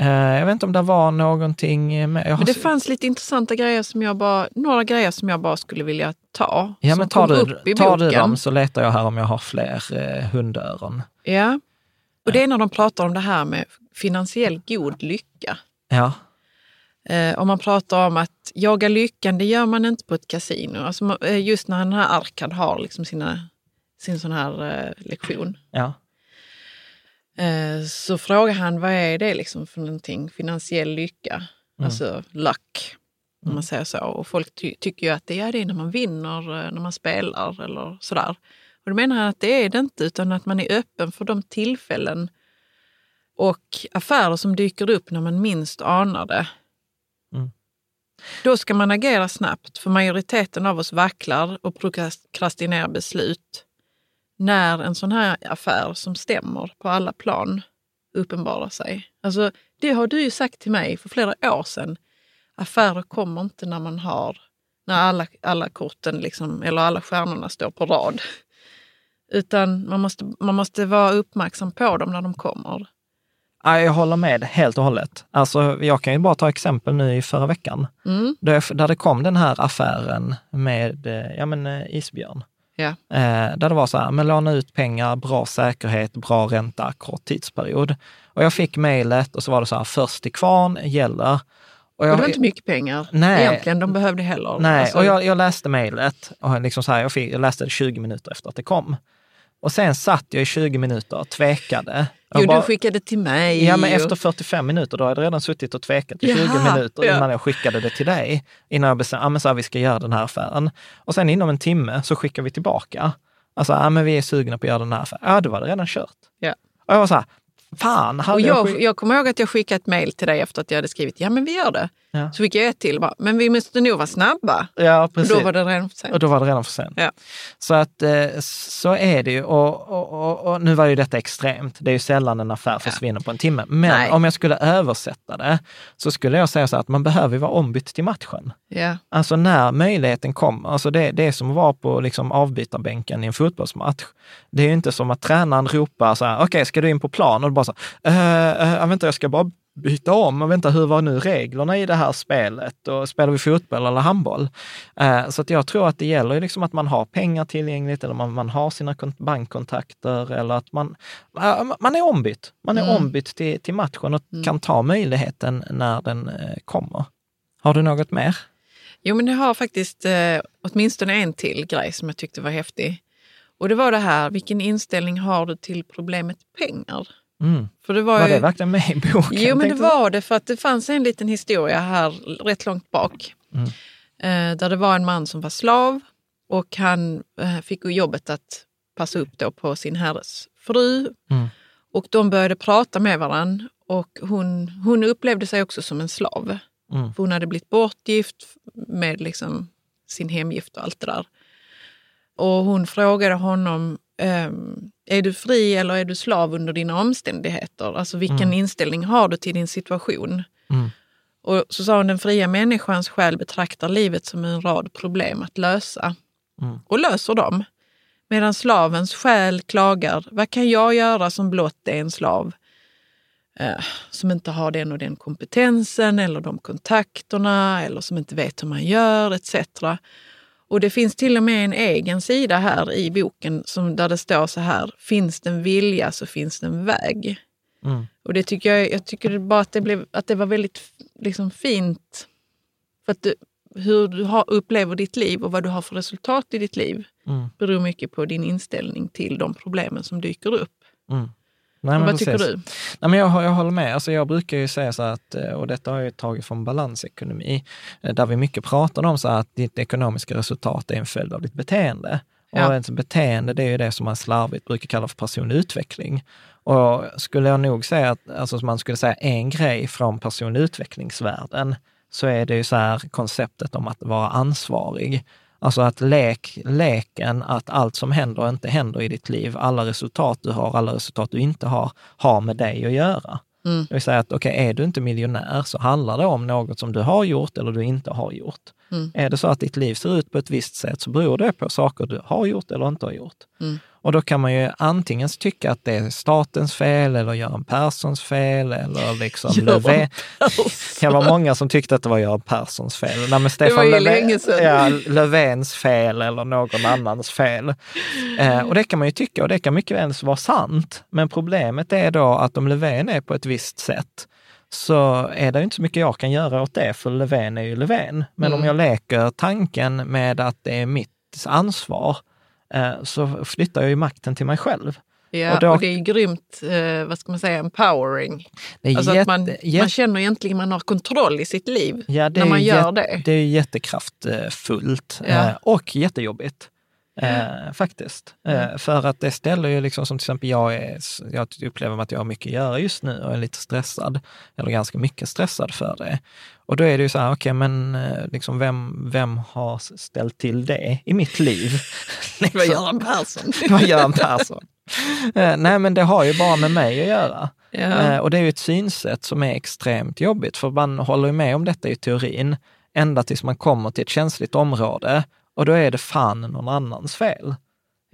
[0.00, 2.26] Eh, jag vet inte om det var någonting med...
[2.26, 5.56] Har Men det fanns lite intressanta grejer som jag bara, några grejer som jag bara
[5.56, 6.74] skulle vilja ta.
[6.80, 9.82] Ja, men tar du, tar du dem så letar jag här om jag har fler
[9.92, 11.02] eh, hundöron.
[11.22, 11.60] Ja.
[12.26, 13.64] Och det är när de pratar om det här med
[13.94, 15.58] finansiell god lycka.
[15.88, 16.12] Ja,
[17.04, 20.78] Eh, om man pratar om att jaga lyckan, det gör man inte på ett kasino.
[20.78, 23.48] Alltså, eh, just när den här Arkad har liksom sina,
[24.00, 25.58] sin sån här eh, lektion.
[25.70, 25.92] ja,
[27.36, 31.84] Eh, så frågar han vad är det liksom för någonting, finansiell lycka, Mm.
[31.86, 32.96] alltså luck.
[33.46, 33.98] Om man säger så.
[33.98, 36.92] Och folk ty- tycker ju att det är det när man vinner, eh, när man
[36.92, 38.28] spelar eller sådär.
[38.84, 41.24] Och då menar han att det är det inte, utan att man är öppen för
[41.24, 42.30] de tillfällen
[43.36, 46.48] och affärer som dyker upp när man minst anar det.
[48.44, 53.64] Då ska man agera snabbt, för majoriteten av oss vacklar och prokrastinerar beslut
[54.38, 57.62] när en sån här affär som stämmer på alla plan
[58.16, 59.06] uppenbarar sig.
[59.22, 59.50] Alltså,
[59.80, 61.96] det har du ju sagt till mig för flera år sedan.
[62.56, 64.40] Affärer kommer inte när man har,
[64.86, 68.20] när alla, alla korten liksom, eller alla stjärnorna står på rad.
[69.32, 72.86] Utan man måste, man måste vara uppmärksam på dem när de kommer.
[73.64, 75.24] Ja, jag håller med helt och hållet.
[75.30, 77.86] Alltså, jag kan ju bara ta exempel nu i förra veckan.
[78.06, 78.36] Mm.
[78.40, 82.44] Där, där det kom den här affären med eh, ja, men, eh, isbjörn.
[82.76, 82.88] Ja.
[82.88, 87.24] Eh, där det var så här, men låna ut pengar, bra säkerhet, bra ränta, kort
[87.24, 87.96] tidsperiod.
[88.26, 91.40] Och jag fick mejlet och så var det så här, först till kvarn gäller.
[91.98, 93.42] Och, jag, det var inte mycket pengar Nej.
[93.42, 94.58] egentligen de behövde heller.
[94.60, 97.64] Nej, Alltså, och jag, jag läste mejlet och liksom så här, jag, fick, jag läste
[97.64, 98.96] det 20 minuter efter att det kom.
[99.64, 102.06] Och sen satt jag i 20 minuter och tvekade.
[102.28, 103.64] Jag jo, bara- du skickade till mig.
[103.64, 106.38] Ja, men och- efter 45 minuter, då hade jag redan suttit och tvekat i 20
[106.44, 107.16] Jaha, minuter ja.
[107.16, 108.44] innan jag skickade det till dig.
[108.70, 110.70] Innan jag bestämde, ja men så här, vi ska göra den här affären.
[110.96, 113.12] Och sen inom en timme så skickar vi tillbaka.
[113.56, 115.22] Alltså, ja men vi är sugna på att göra den här affären.
[115.26, 116.10] Ja, då var det redan kört.
[116.38, 116.54] Ja.
[116.88, 117.24] Och jag var så här,
[117.76, 120.26] fan, hade Och jag, jag, skick- jag kommer ihåg att jag skickade ett mejl till
[120.26, 121.88] dig efter att jag hade skrivit ja men vi gör det.
[122.16, 122.32] Ja.
[122.32, 124.68] Så fick jag ett till, bara, men vi måste nog vara snabba.
[124.74, 125.32] Ja, Och precis.
[125.36, 126.20] då var det redan för Och sent.
[126.20, 126.92] då var det redan för sent.
[126.96, 127.10] Ja.
[127.58, 129.42] Så att eh, så är det ju.
[129.42, 131.76] Och, och, och, och nu var ju detta extremt.
[131.80, 133.64] Det är ju sällan en affär försvinner på en timme.
[133.68, 134.10] Men Nej.
[134.10, 135.58] om jag skulle översätta det
[135.96, 138.52] så skulle jag säga så att man behöver ju vara ombytt till matchen.
[138.68, 138.96] Ja.
[139.10, 144.02] Alltså när möjligheten kommer, alltså det, det som vara på liksom avbytarbänken i en fotbollsmatch.
[144.50, 147.08] Det är ju inte som att tränaren ropar så här, okej, ska du in på
[147.08, 147.44] plan?
[147.44, 150.42] Och du bara så här, äh, äh, vänta, jag ska bara byta om.
[150.42, 152.88] Och vänta, hur var nu reglerna i det här spelet?
[152.88, 154.48] Och spelar vi fotboll eller handboll?
[154.96, 158.14] Eh, så att jag tror att det gäller liksom att man har pengar tillgängligt eller
[158.14, 160.96] man, man har sina kon- bankkontakter eller att man,
[161.80, 162.52] man är ombytt.
[162.66, 162.96] Man är Mm.
[162.96, 167.04] ombytt till, till matchen och kan ta möjligheten när den eh, kommer.
[167.62, 168.36] Har du något mer?
[169.02, 173.00] Jo men det har faktiskt eh, åtminstone en till grej som jag tyckte var häftig.
[173.60, 177.08] Och det var det här, vilken inställning har du till problemet pengar?
[177.44, 177.68] Mm.
[177.86, 179.22] För det var, Var ju, det verkligen med i boken?
[179.30, 182.10] Jo men det var det för att det fanns en liten historia här
[182.44, 183.34] rätt långt bak.
[183.54, 183.66] Mm.
[184.18, 186.00] Eh, där det var en man som var slav
[186.48, 188.64] och han eh, fick jobbet att
[188.96, 191.08] passa upp då på sin herres fru.
[191.30, 191.48] Mm.
[191.92, 196.58] Och de började prata med varandra och hon, hon upplevde sig också som en slav.
[196.92, 197.12] Mm.
[197.16, 198.36] Hon hade blivit bortgift
[198.88, 199.68] med liksom
[200.08, 201.26] sin hemgift och allt det där.
[202.36, 207.98] Och hon frågade honom, ehm, är du fri eller är du slav under dina omständigheter?
[207.98, 210.42] Alltså vilken inställning har du till din situation?
[210.70, 210.90] Mm.
[211.42, 215.58] Och så sa hon, den fria människans själ betraktar livet som en rad problem att
[215.58, 216.16] lösa.
[216.62, 216.78] Mm.
[216.86, 217.64] Och löser dem.
[218.30, 222.52] Medan slavens själ klagar, vad kan jag göra som blott är en slav?
[223.60, 228.62] Eh, som inte har den och den kompetensen eller de kontakterna eller som inte vet
[228.62, 229.54] hur man gör etc.
[230.74, 234.18] Och det finns till och med en egen sida här i boken som, där det
[234.18, 237.36] står så här, finns det en vilja så finns det en väg.
[237.84, 238.06] Mm.
[238.24, 240.80] Och det tycker jag, jag tycker bara att det, blev, att det var väldigt
[241.20, 242.26] liksom, fint.
[243.04, 243.34] För att du,
[243.74, 247.04] hur du har, upplever ditt liv och vad du har för resultat i ditt liv
[247.26, 247.48] Mm.
[247.58, 250.84] beror mycket på din inställning till de problemen som dyker upp.
[251.10, 251.28] Mm.
[251.84, 252.48] Nej, men vad tycker precis.
[252.48, 252.60] du?
[253.00, 253.94] Nej, men jag, jag håller med.
[253.94, 257.64] Alltså, jag brukar ju säga så att, eh, och detta har jag tagit från balansekonomi,
[258.02, 261.42] eh, där vi mycket pratar om så att ditt ekonomiska resultat är en följd av
[261.42, 262.20] ditt beteende.
[262.50, 262.68] Ja.
[262.68, 266.24] Och ett beteende, det är ju det som man slarvigt brukar kalla för personlig utveckling.
[266.64, 271.76] Och skulle jag nog säga att, alltså man skulle säga en grej från personlig utvecklingsvärlden,
[272.10, 275.24] så är det ju så här konceptet om att vara ansvarig.
[275.64, 280.38] Alltså att lek, leken, att allt som händer inte händer i ditt liv, alla resultat
[280.42, 283.40] du har, alla resultat du inte har, har med dig att göra.
[283.66, 283.86] Mm.
[283.88, 286.92] Det vill säga att okej, är du inte miljonär så handlar det om något som
[286.92, 288.60] du har gjort eller du inte har gjort.
[288.92, 289.10] Mm.
[289.14, 291.52] Är det så att ditt liv ser ut på ett visst sätt så beror det
[291.52, 293.38] på saker du har gjort eller inte har gjort.
[293.60, 293.78] Mm.
[294.04, 298.22] Och då kan man ju antingen tycka att det är statens fel eller Göran Perssons
[298.22, 300.08] fel eller liksom Löfven.
[301.00, 303.30] Det var många som tyckte att det var Göran Perssons fel.
[303.30, 304.40] Nej, men Stefan Löfven-.
[304.62, 307.74] Ja, Löfvens fel eller någon annans fel.
[308.38, 311.04] Eh, och det kan man ju tycka och det kan mycket väl vara sant.
[311.10, 314.28] Men problemet är då att om Löfven är på ett visst sätt
[314.72, 317.76] så är det inte så mycket jag kan göra åt det, för Löfven är ju
[317.76, 318.24] Löfven.
[318.34, 318.60] Men Mm.
[318.60, 321.10] om jag leker tanken med att det är mitt
[321.46, 322.16] ansvar,
[323.02, 324.98] så flyttar jag ju makten till mig själv.
[325.30, 328.46] Ja, Och och, då- det är grymt, eh, vad ska man säga, empowering.
[328.96, 332.28] Alltså jätte, man, jätte- man känner egentligen att man har kontroll i sitt liv Ja,
[332.28, 333.22] när är man gör jätte- det.
[333.24, 335.48] Det är jättekraftfullt Ja.
[335.48, 336.68] eh, och jättejobbigt.
[337.16, 338.34] Eh, faktiskt.
[338.48, 340.98] Eh, för att det ställer ju liksom som till exempel jag är,
[341.32, 344.20] jag upplever att jag har mycket att göra just nu och är lite stressad,
[344.56, 346.18] eller ganska mycket stressad för det.
[346.66, 350.38] Och då är det ju så här, okej men eh, liksom vem, vem har ställt
[350.38, 351.70] till det i mitt liv?
[352.40, 353.52] Det var Göran Persson.
[353.60, 354.66] Det var Göran Persson.
[355.34, 357.48] Eh, nej men det har ju bara med mig att göra.
[357.72, 361.32] Eh, och det är ju ett synsätt som är extremt jobbigt, för man håller ju
[361.32, 362.56] med om detta i teorin,
[362.94, 365.24] ända tills man kommer till ett känsligt område
[365.56, 367.54] och då är det fan någon annans fel.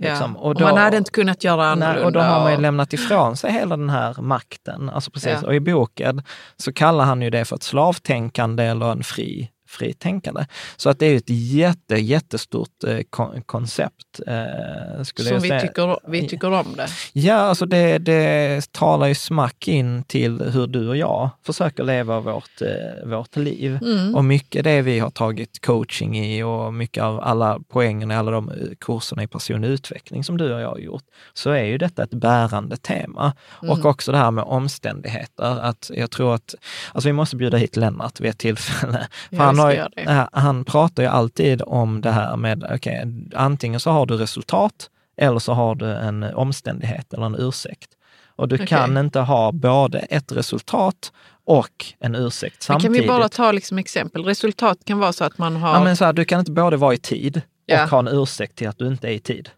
[0.03, 0.32] Liksom.
[0.34, 0.41] ja.
[0.41, 1.95] Och Och då- man hade inte kunnat göra annorlunda.
[1.95, 4.91] Nej, och då har man ju och- lämnat ifrån sig hela den här makten.
[4.91, 5.38] Alltså precis.
[5.43, 5.47] Ja.
[5.49, 6.22] Och i boken
[6.57, 10.46] så kallar han ju det för ett slavtänkande eller en fri, fri tänkande.
[10.76, 14.20] Så att det är ett jätte, jättestort eh, kon koncept.
[14.26, 15.60] Eh, skulle Som jag vi säga.
[15.60, 16.88] tycker, vi tycker om det.
[17.12, 22.20] Ja, alltså det, det talar ju smack in till hur du och jag försöker leva
[22.20, 23.78] vårt, eh, vårt liv.
[23.82, 24.14] Mm.
[24.14, 28.30] Och mycket det vi har tagit coaching i och mycket av alla poängen i alla
[28.30, 31.04] de kurserna i personlig utveckling som du och jag har gjort,
[31.34, 33.32] så är ju detta ett bärande tema.
[33.62, 33.72] Mm.
[33.72, 35.60] Och också det här med omständigheter.
[35.60, 36.54] Att jag tror att,
[36.92, 39.08] alltså vi måste bjuda hit Lennart vid ett tillfälle.
[39.30, 43.04] För han, vi har, ju- han pratar ju alltid om det här med, okej,
[43.34, 47.90] antingen så har du resultat eller så har du en omständighet eller en ursäkt.
[48.36, 48.66] Och du Okej.
[48.66, 51.12] kan inte ha både ett resultat
[51.44, 52.96] och en ursäkt Men samtidigt.
[52.96, 54.24] kan vi bara ta liksom exempel?
[54.24, 55.74] Resultat kan vara så att man har...
[55.74, 57.84] Ja, men så här, du kan inte både vara i tid Ja.
[57.84, 59.50] och ha en ursäkt till att du inte är i tid.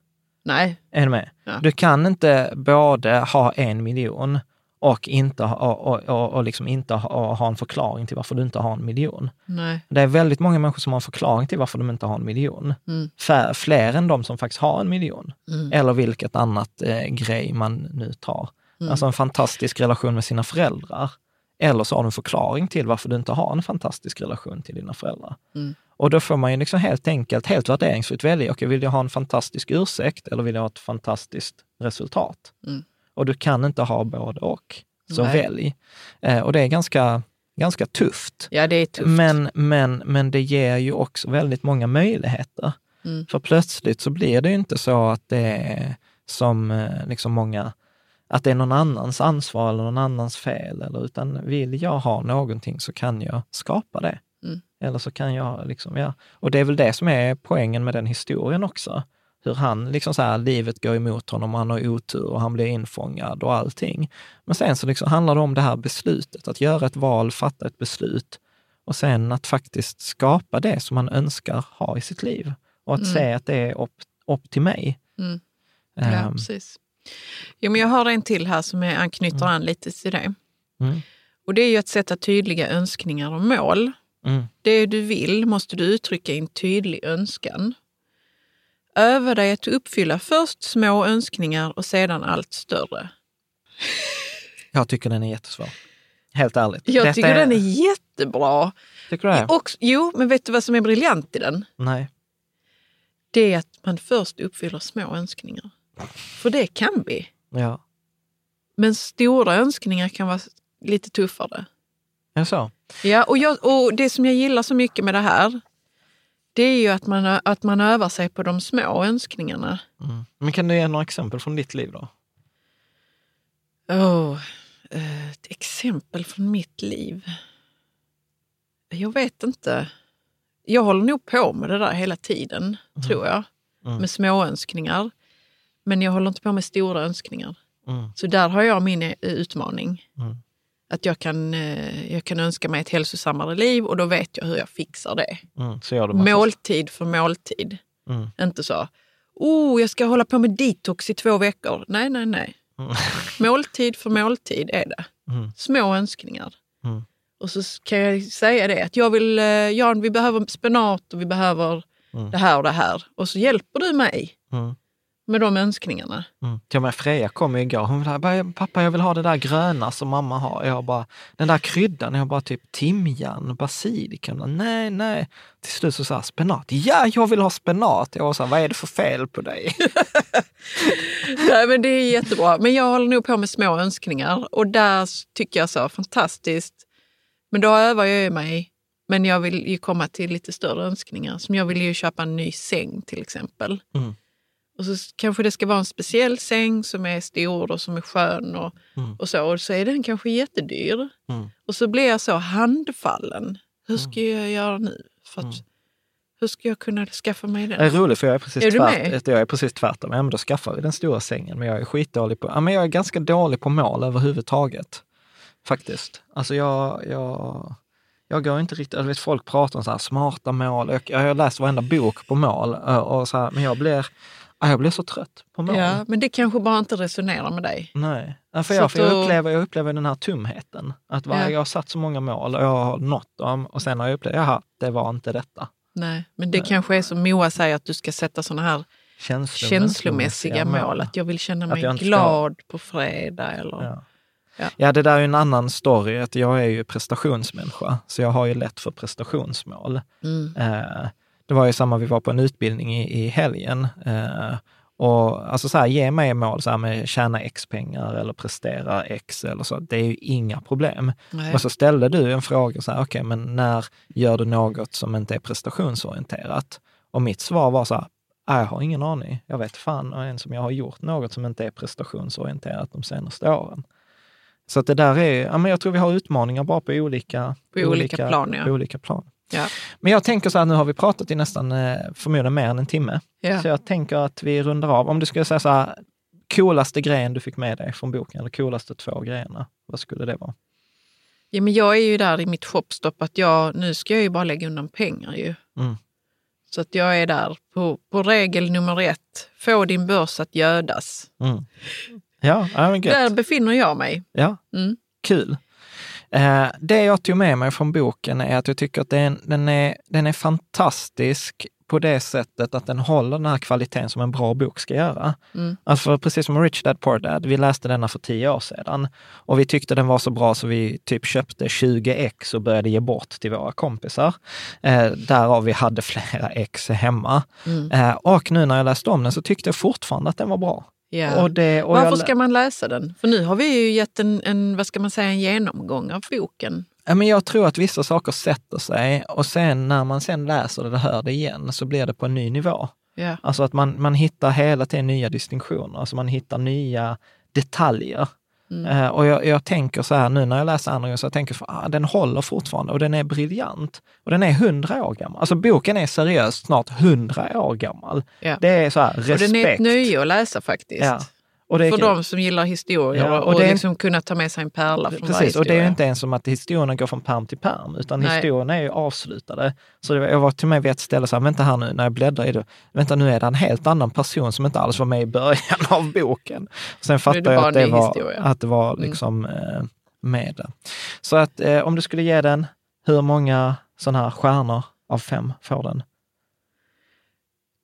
[0.44, 1.30] Nej, Är du med?
[1.44, 1.52] Ja.
[1.62, 4.38] Du kan inte både ha en miljon
[4.82, 8.58] och, inte och, och, och, liksom inte ha, ha en förklaring till varför du inte
[8.58, 9.30] har en miljon.
[9.44, 9.80] nej.
[9.88, 12.24] Det är väldigt många människor som har en förklaring till varför de inte har en
[12.24, 12.74] miljon.
[12.88, 13.10] Mm.
[13.20, 15.32] Fär, fler än de som faktiskt har en miljon.
[15.50, 15.72] Mm.
[15.72, 18.48] Eller vilket annat eh, grej man nu tar.
[18.80, 18.90] Mm.
[18.90, 21.10] Alltså en fantastisk relation med sina föräldrar.
[21.58, 24.74] Eller så har du en förklaring till varför du inte har en fantastisk relation till
[24.74, 25.36] dina föräldrar.
[25.54, 25.74] Mm.
[25.96, 29.00] Och då får man ju liksom helt enkelt, helt värderingsfritt välja, okej, vill jag ha
[29.00, 32.38] en fantastisk ursäkt eller vill jag ha ett fantastiskt resultat?
[32.66, 32.84] Mm.
[33.14, 34.84] Och du kan inte ha både och.
[35.12, 35.42] Så Nej.
[35.42, 35.74] välj.
[36.20, 37.22] Eh, och det är ganska,
[37.56, 38.48] ganska tufft.
[38.50, 39.08] Ja, det är tufft.
[39.08, 42.72] Men, men, men det ger ju också väldigt många möjligheter.
[43.04, 43.26] Mm.
[43.26, 45.96] För plötsligt så blir det ju inte så att det är
[46.26, 47.72] som eh, liksom många,
[48.28, 52.22] att det är någon annans ansvar eller någon annans fel, eller, utan vill jag ha
[52.22, 54.18] någonting så kan jag skapa det.
[54.44, 54.60] Mm.
[54.80, 56.14] Eller så kan jag, liksom, ja.
[56.30, 59.02] Och det är väl det som är poängen med den historien också.
[59.44, 62.52] Hur han, liksom så här, livet går emot honom och han har otur och han
[62.52, 64.10] blir infångad och allting.
[64.44, 67.66] Men sen så liksom handlar det om det här beslutet, att göra ett val, fatta
[67.66, 68.40] ett beslut
[68.84, 72.52] och sen att faktiskt skapa det som man önskar ha i sitt liv.
[72.84, 73.12] Och att Mm.
[73.14, 73.94] se att det är upp,
[74.26, 74.98] upp till mig.
[75.18, 75.40] Mm.
[75.94, 76.76] Ja, Ehm, precis.
[77.60, 80.34] Jo, men jag har en till här som är, anknyter an lite till det.
[80.80, 81.00] Mm.
[81.46, 83.92] Och det är ju att sätta tydliga önskningar och mål.
[84.26, 84.44] Mm.
[84.62, 87.74] Det du vill måste du uttrycka i en tydlig önskan.
[88.94, 93.08] Öva dig att uppfylla först små önskningar och sedan allt större.
[94.70, 95.68] Jag tycker den är jättesvår.
[96.34, 96.82] Helt ärligt.
[96.88, 98.72] Jag Detta tycker den är jättebra.
[99.10, 99.46] Tycker du det?
[99.54, 101.64] Och, jo, men vet du vad som är briljant i den?
[101.76, 102.08] Nej.
[103.30, 105.70] Det är att man först uppfyller små önskningar.
[106.14, 107.28] För det kan vi.
[107.50, 107.84] Ja.
[108.76, 110.40] Men stora önskningar kan vara
[110.80, 111.64] lite tuffare.
[112.34, 112.70] Är det så?
[113.04, 115.60] Ja, och, jag, och det som jag gillar så mycket med det här,
[116.52, 119.78] det är ju att man, att man övar sig på de små önskningarna.
[120.00, 120.24] Mm.
[120.38, 122.08] Men kan du ge några exempel från ditt liv då?
[123.94, 124.40] Oh,
[124.90, 127.24] ett exempel från mitt liv.
[128.88, 129.90] Jag vet inte.
[130.64, 132.76] Jag håller nog på med det där hela tiden,
[133.08, 133.42] tror jag.
[133.84, 133.98] Mm.
[133.98, 135.10] Med små önskningar.
[135.84, 137.54] Men jag håller inte på med stora önskningar.
[137.86, 138.10] Mm.
[138.14, 140.02] Så där har jag min eh, utmaning.
[140.92, 144.44] Att jag kan, eh, jag kan önska mig ett hälsosammare liv och då vet jag
[144.46, 145.38] hur jag fixar det.
[145.58, 145.80] Mm.
[146.12, 147.78] Massa- Måltid för måltid.
[148.10, 148.28] Mm.
[148.40, 148.88] Inte så,
[149.34, 151.84] oh, jag ska hålla på med detox i två veckor.
[151.88, 152.54] Nej, nej, nej.
[152.78, 152.92] Mm.
[153.40, 155.04] Måltid för måltid är det.
[155.32, 155.50] Mm.
[155.56, 156.54] Små önskningar.
[156.84, 157.02] Mm.
[157.40, 161.20] Och så kan jag säga det att jag vill, eh, Jan, vi behöver spenat och
[161.20, 161.82] vi behöver
[162.14, 162.30] Mm.
[162.30, 163.04] det här och det här.
[163.16, 164.32] Och så hjälper du mig.
[165.26, 166.24] Med de önskningarna.
[166.42, 166.60] Mm.
[166.68, 167.84] Till och med Freja kom igår.
[167.84, 170.64] Hon bara, pappa jag vill ha det där gröna som mamma har.
[170.64, 171.06] Jag bara,
[171.36, 174.34] den där kryddan, jag bara typ timjan, basilika.
[174.34, 175.28] Nej, nej.
[175.60, 176.64] Till slut så sa spenat.
[176.68, 178.16] Ja, jag vill ha spenat.
[178.16, 179.76] Jag var så här, vad är det för fel på dig?
[181.48, 182.58] Nej, men det är jättebra.
[182.58, 186.74] Men jag håller nog på med små önskningar och där tycker jag så fantastiskt.
[187.50, 188.68] Men då övar jag ju mig.
[189.08, 191.38] Men jag vill ju komma till lite större önskningar.
[191.38, 193.80] Som jag vill ju köpa en ny säng till exempel.
[193.94, 194.14] Mm.
[194.78, 198.00] Och så kanske det ska vara en speciell säng som är stor och som är
[198.00, 199.14] skön och, Mm.
[199.18, 199.44] och så.
[199.52, 201.08] Och så är den kanske jättedyr.
[201.28, 201.48] Mm.
[201.66, 203.58] Och så blir jag så handfallen.
[203.88, 205.02] Hur ska jag göra nu?
[205.26, 205.56] För att, Mm.
[206.40, 207.78] Hur ska jag kunna skaffa mig den?
[207.78, 210.12] Det är roligt för jag är precis, Är tvärt, jag är precis tvärtom.
[210.12, 211.58] Ja, men då skaffar vi den stora sängen.
[211.58, 215.02] Men jag är skitdålig på, ja, men jag är ganska dålig på mål överhuvudtaget.
[215.66, 216.22] Faktiskt.
[216.34, 217.74] Alltså jag, jag,
[218.28, 220.88] jag går inte riktigt, jag vet folk pratar om så här smarta mål.
[220.92, 224.06] Jag, jag har läst varenda bok på mål, och, så här, men jag blir,
[224.70, 225.76] jag blir så trött på mål.
[225.76, 227.90] Ja, men det kanske bara inte resonerar med dig.
[227.94, 230.92] Nej, ja, för jag, för jag, upplever, jag upplever den här tomheten.
[231.08, 231.50] Att varje, Ja.
[231.50, 234.14] jag har satt så många mål och jag har nått dem och sen har jag
[234.14, 235.68] upplevt, jaha, det var inte detta.
[235.94, 238.84] Nej, men det kanske är som Moa säger, att du ska sätta sådana här
[239.18, 241.00] Känslomässiga, känslomässiga mål.
[241.00, 243.52] Att jag vill känna mig ska- glad på fredag.
[243.52, 244.04] Eller, Ja.
[244.56, 244.64] Ja.
[244.76, 248.30] Ja, det där är ju en annan story, att jag är ju prestationsmänniska, så jag
[248.30, 250.00] har ju lätt för prestationsmål.
[250.24, 250.54] Mm.
[250.56, 251.08] Eh,
[251.46, 253.86] det var ju samma, vi var på en utbildning i, i helgen.
[254.06, 254.56] Eh,
[254.96, 259.04] och alltså så här, ge mig mål så här med tjäna x pengar eller prestera
[259.04, 259.78] x eller så.
[259.80, 261.12] Det är ju inga problem.
[261.30, 261.54] Nej.
[261.54, 265.16] Och så ställde du en fråga, så här, okej, men när gör du något som
[265.16, 266.80] inte är prestationsorienterat?
[267.10, 268.06] Och mitt svar var så här,
[268.48, 269.42] "Nej, jag har ingen aning.
[269.46, 273.50] Jag vet fan ens om jag har gjort något som inte är prestationsorienterat de senaste
[273.50, 273.84] åren.
[274.66, 277.56] Så att det där är, ja, men jag tror vi har utmaningar bara på olika,
[277.74, 278.64] På olika plan, ja.
[278.64, 279.24] på olika plan.
[279.52, 279.66] Ja.
[280.00, 282.78] Men jag tänker så här, nu har vi pratat i nästan eh, förmodligen mer än
[282.78, 283.20] en timme.
[283.40, 283.62] Ja.
[283.62, 285.08] Så jag tänker att vi rundar av.
[285.08, 285.98] Om du skulle säga så här,
[286.54, 290.36] coolaste grejen du fick med dig från boken, eller coolaste två grejerna, vad skulle det
[290.36, 290.54] vara?
[291.50, 294.28] Ja, men jag är ju där i mitt shopstopp att jag, nu ska jag ju
[294.28, 295.54] bara lägga undan pengar ju.
[295.78, 295.96] Mm.
[296.70, 299.48] Så att jag är där på, på regel nummer ett.
[299.58, 301.26] Få din börs att gödas.
[301.40, 301.66] Mm.
[302.40, 302.68] Ja,
[303.00, 304.22] Där befinner jag mig.
[304.32, 304.96] Ja, Mm.
[305.22, 305.56] kul.
[306.32, 309.68] Eh, det jag tog med mig från boken är att jag tycker att den, den,
[309.68, 314.30] är, den är fantastisk på det sättet att den håller den här kvaliteten som en
[314.30, 315.34] bra bok ska göra.
[315.54, 315.76] Mm.
[315.84, 319.58] Alltså precis som Rich Dad Poor Dad, vi läste denna för tio år sedan och
[319.58, 323.00] vi tyckte den var så bra så vi typ köpte 20 ex och började ge
[323.00, 324.34] bort till våra kompisar.
[324.82, 327.42] Eh, därav vi hade flera ex hemma.
[327.66, 327.90] Mm.
[327.90, 330.58] Eh, och nu när jag läste om den så tyckte jag fortfarande att den var
[330.58, 330.84] bra.
[331.14, 331.42] Ja.
[331.42, 333.14] Och det, och Varför jag, ska man läsa den?
[333.20, 336.20] För nu har vi ju gett en, en, vad ska man säga, en genomgång av
[336.30, 336.84] boken.
[337.04, 340.82] Ja, men jag tror att vissa saker sätter sig och sen när man sen läser
[340.82, 342.88] det och hör det igen så blir det på en ny nivå.
[343.14, 343.36] Ja.
[343.42, 347.18] Alltså att man, man hittar hela tiden nya distinktioner, alltså man hittar nya
[347.52, 348.28] detaljer.
[348.72, 348.86] Mm.
[348.86, 351.32] Eh, och jag, jag tänker så här nu när jag läser andra gången, så jag
[351.32, 354.02] tänker att ah, den håller fortfarande och den är briljant.
[354.24, 355.40] Och den är hundra år gammal.
[355.40, 358.22] Alltså boken är seriöst snart hundra år gammal.
[358.40, 358.56] Ja.
[358.60, 359.42] Det är så här, respekt.
[359.42, 361.04] Och den är ett nöje att läsa faktiskt.
[361.04, 361.20] Ja.
[361.72, 362.06] Och det är För kul.
[362.06, 364.62] de som gillar historier Ja, och, och och det är- liksom kunna ta med sig
[364.64, 365.88] en pärla från varje Precis, och det är historia.
[365.88, 368.34] inte ens som att historierna går från perm till perm, utan Nej.
[368.34, 369.74] historierna är ju avslutade.
[370.00, 371.92] Så var- jag var till och med vid ett ställe så här, vänta här nu,
[371.92, 374.80] när jag bläddrar i det, vänta nu är det en helt annan person som inte
[374.80, 376.68] alls var med i början av boken.
[377.00, 378.40] Sen fattade jag att det var, historia.
[378.42, 379.02] att det var Mm.
[379.02, 379.82] liksom eh,
[380.22, 380.66] med det.
[381.20, 382.66] Så att eh, om du skulle ge den,
[383.06, 386.02] hur många sådana här stjärnor av fem får den?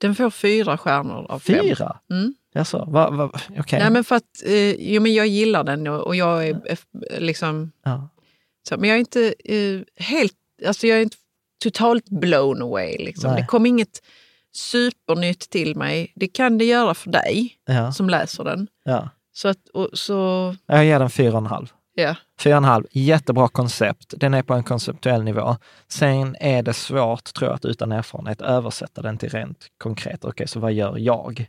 [0.01, 1.57] Den får fyra stjärnor av fem.
[1.63, 1.97] Fyra?
[2.11, 2.35] Mm.
[2.59, 3.79] Jaså, va, va, okej.
[3.79, 7.21] Nej, men för att eh, jo, men jag gillar den och, och jag är eh,
[7.21, 7.73] liksom...
[7.85, 8.09] ja.
[8.69, 10.33] Så, men jag är inte eh, helt...
[10.67, 11.17] Alltså jag är inte
[11.63, 12.97] totalt blown away.
[12.99, 13.31] Liksom.
[13.31, 13.41] Nej.
[13.41, 14.03] Det kom inget
[14.55, 16.13] supernytt till mig.
[16.17, 18.67] Det kan det göra för dig Ja, som läser den.
[18.85, 19.09] ja.
[19.33, 21.73] Så att, och, så, Jag ger den fyra och en halv.
[21.95, 22.17] ja.
[22.41, 24.15] Fyra och en halv, jättebra koncept.
[24.17, 25.57] Den är på en konceptuell nivå.
[25.89, 30.25] Sen är det svårt, tror jag, att utan erfarenhet översätta den till rent konkret.
[30.25, 31.49] Okej, så vad gör jag?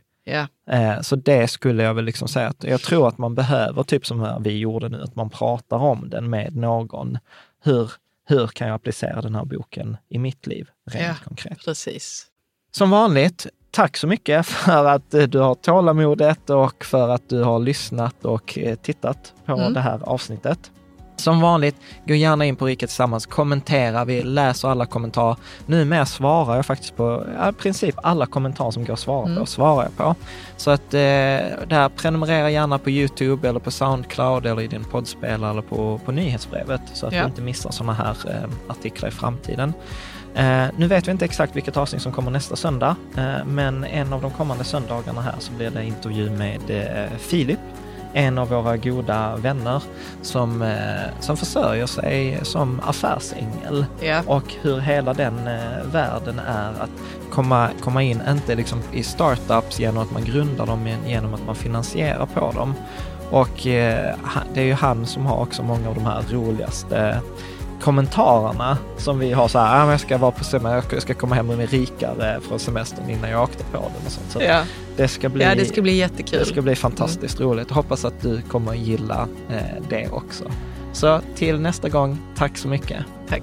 [0.70, 4.06] Eh, så det skulle jag väl liksom säga att jag tror att man behöver, typ
[4.06, 7.18] som vi gjorde nu, att man pratar om den med någon.
[7.62, 7.92] Hur,
[8.28, 11.14] hur kan jag applicera den här boken i mitt liv, rent Ja.
[11.24, 11.58] konkret?
[11.64, 12.26] Precis.
[12.72, 17.42] Som vanligt, tack så mycket för att eh, du har tålamodet och för att du
[17.42, 19.72] har lyssnat och eh, tittat på Mm.
[19.74, 20.70] det här avsnittet.
[21.20, 25.36] Som vanligt, gå gärna in på Riket Tillsammans, kommentera, vi läser alla kommentarer.
[25.66, 29.46] Numera svarar jag faktiskt på i princip alla kommentarer som går att svara på, Mm.
[29.46, 30.14] svarar jag på.
[30.56, 31.00] Så att eh,
[31.68, 36.12] där, prenumerera gärna på Youtube eller på Soundcloud eller i din poddspelare eller på, på
[36.12, 37.20] nyhetsbrevet så att Ja.
[37.22, 39.72] du inte missar sådana här eh, artiklar i framtiden.
[40.34, 44.12] Eh, nu vet vi inte exakt vilket avsnitt som kommer nästa söndag, eh, men en
[44.12, 47.58] av de kommande söndagarna här så blir det intervju med eh, Filip,
[48.12, 49.82] en av våra goda vänner
[50.22, 54.22] som, eh, som försörjer sig som affärsängel Ja.
[54.26, 56.90] och hur hela den eh, världen är att
[57.30, 61.46] komma, komma in, inte liksom i startups genom att man grundar dem, men genom att
[61.46, 62.74] man finansierar på dem.
[63.30, 64.14] Och eh,
[64.54, 67.20] det är ju han som har också många av de här roligaste
[67.80, 71.34] kommentarerna som vi har så här, ah, jag ska vara på semester, jag ska komma
[71.34, 74.30] hem med rikare från semestern innan jag åkte på den och sånt.
[74.30, 74.62] Så Ja.
[74.96, 76.38] det ska bli, ja, det ska bli jättekul.
[76.38, 77.70] det ska bli fantastiskt roligt.
[77.70, 80.44] Hoppas att du kommer gilla eh, det också.
[80.92, 83.04] Så till nästa gång, tack så mycket.
[83.28, 83.42] Tack.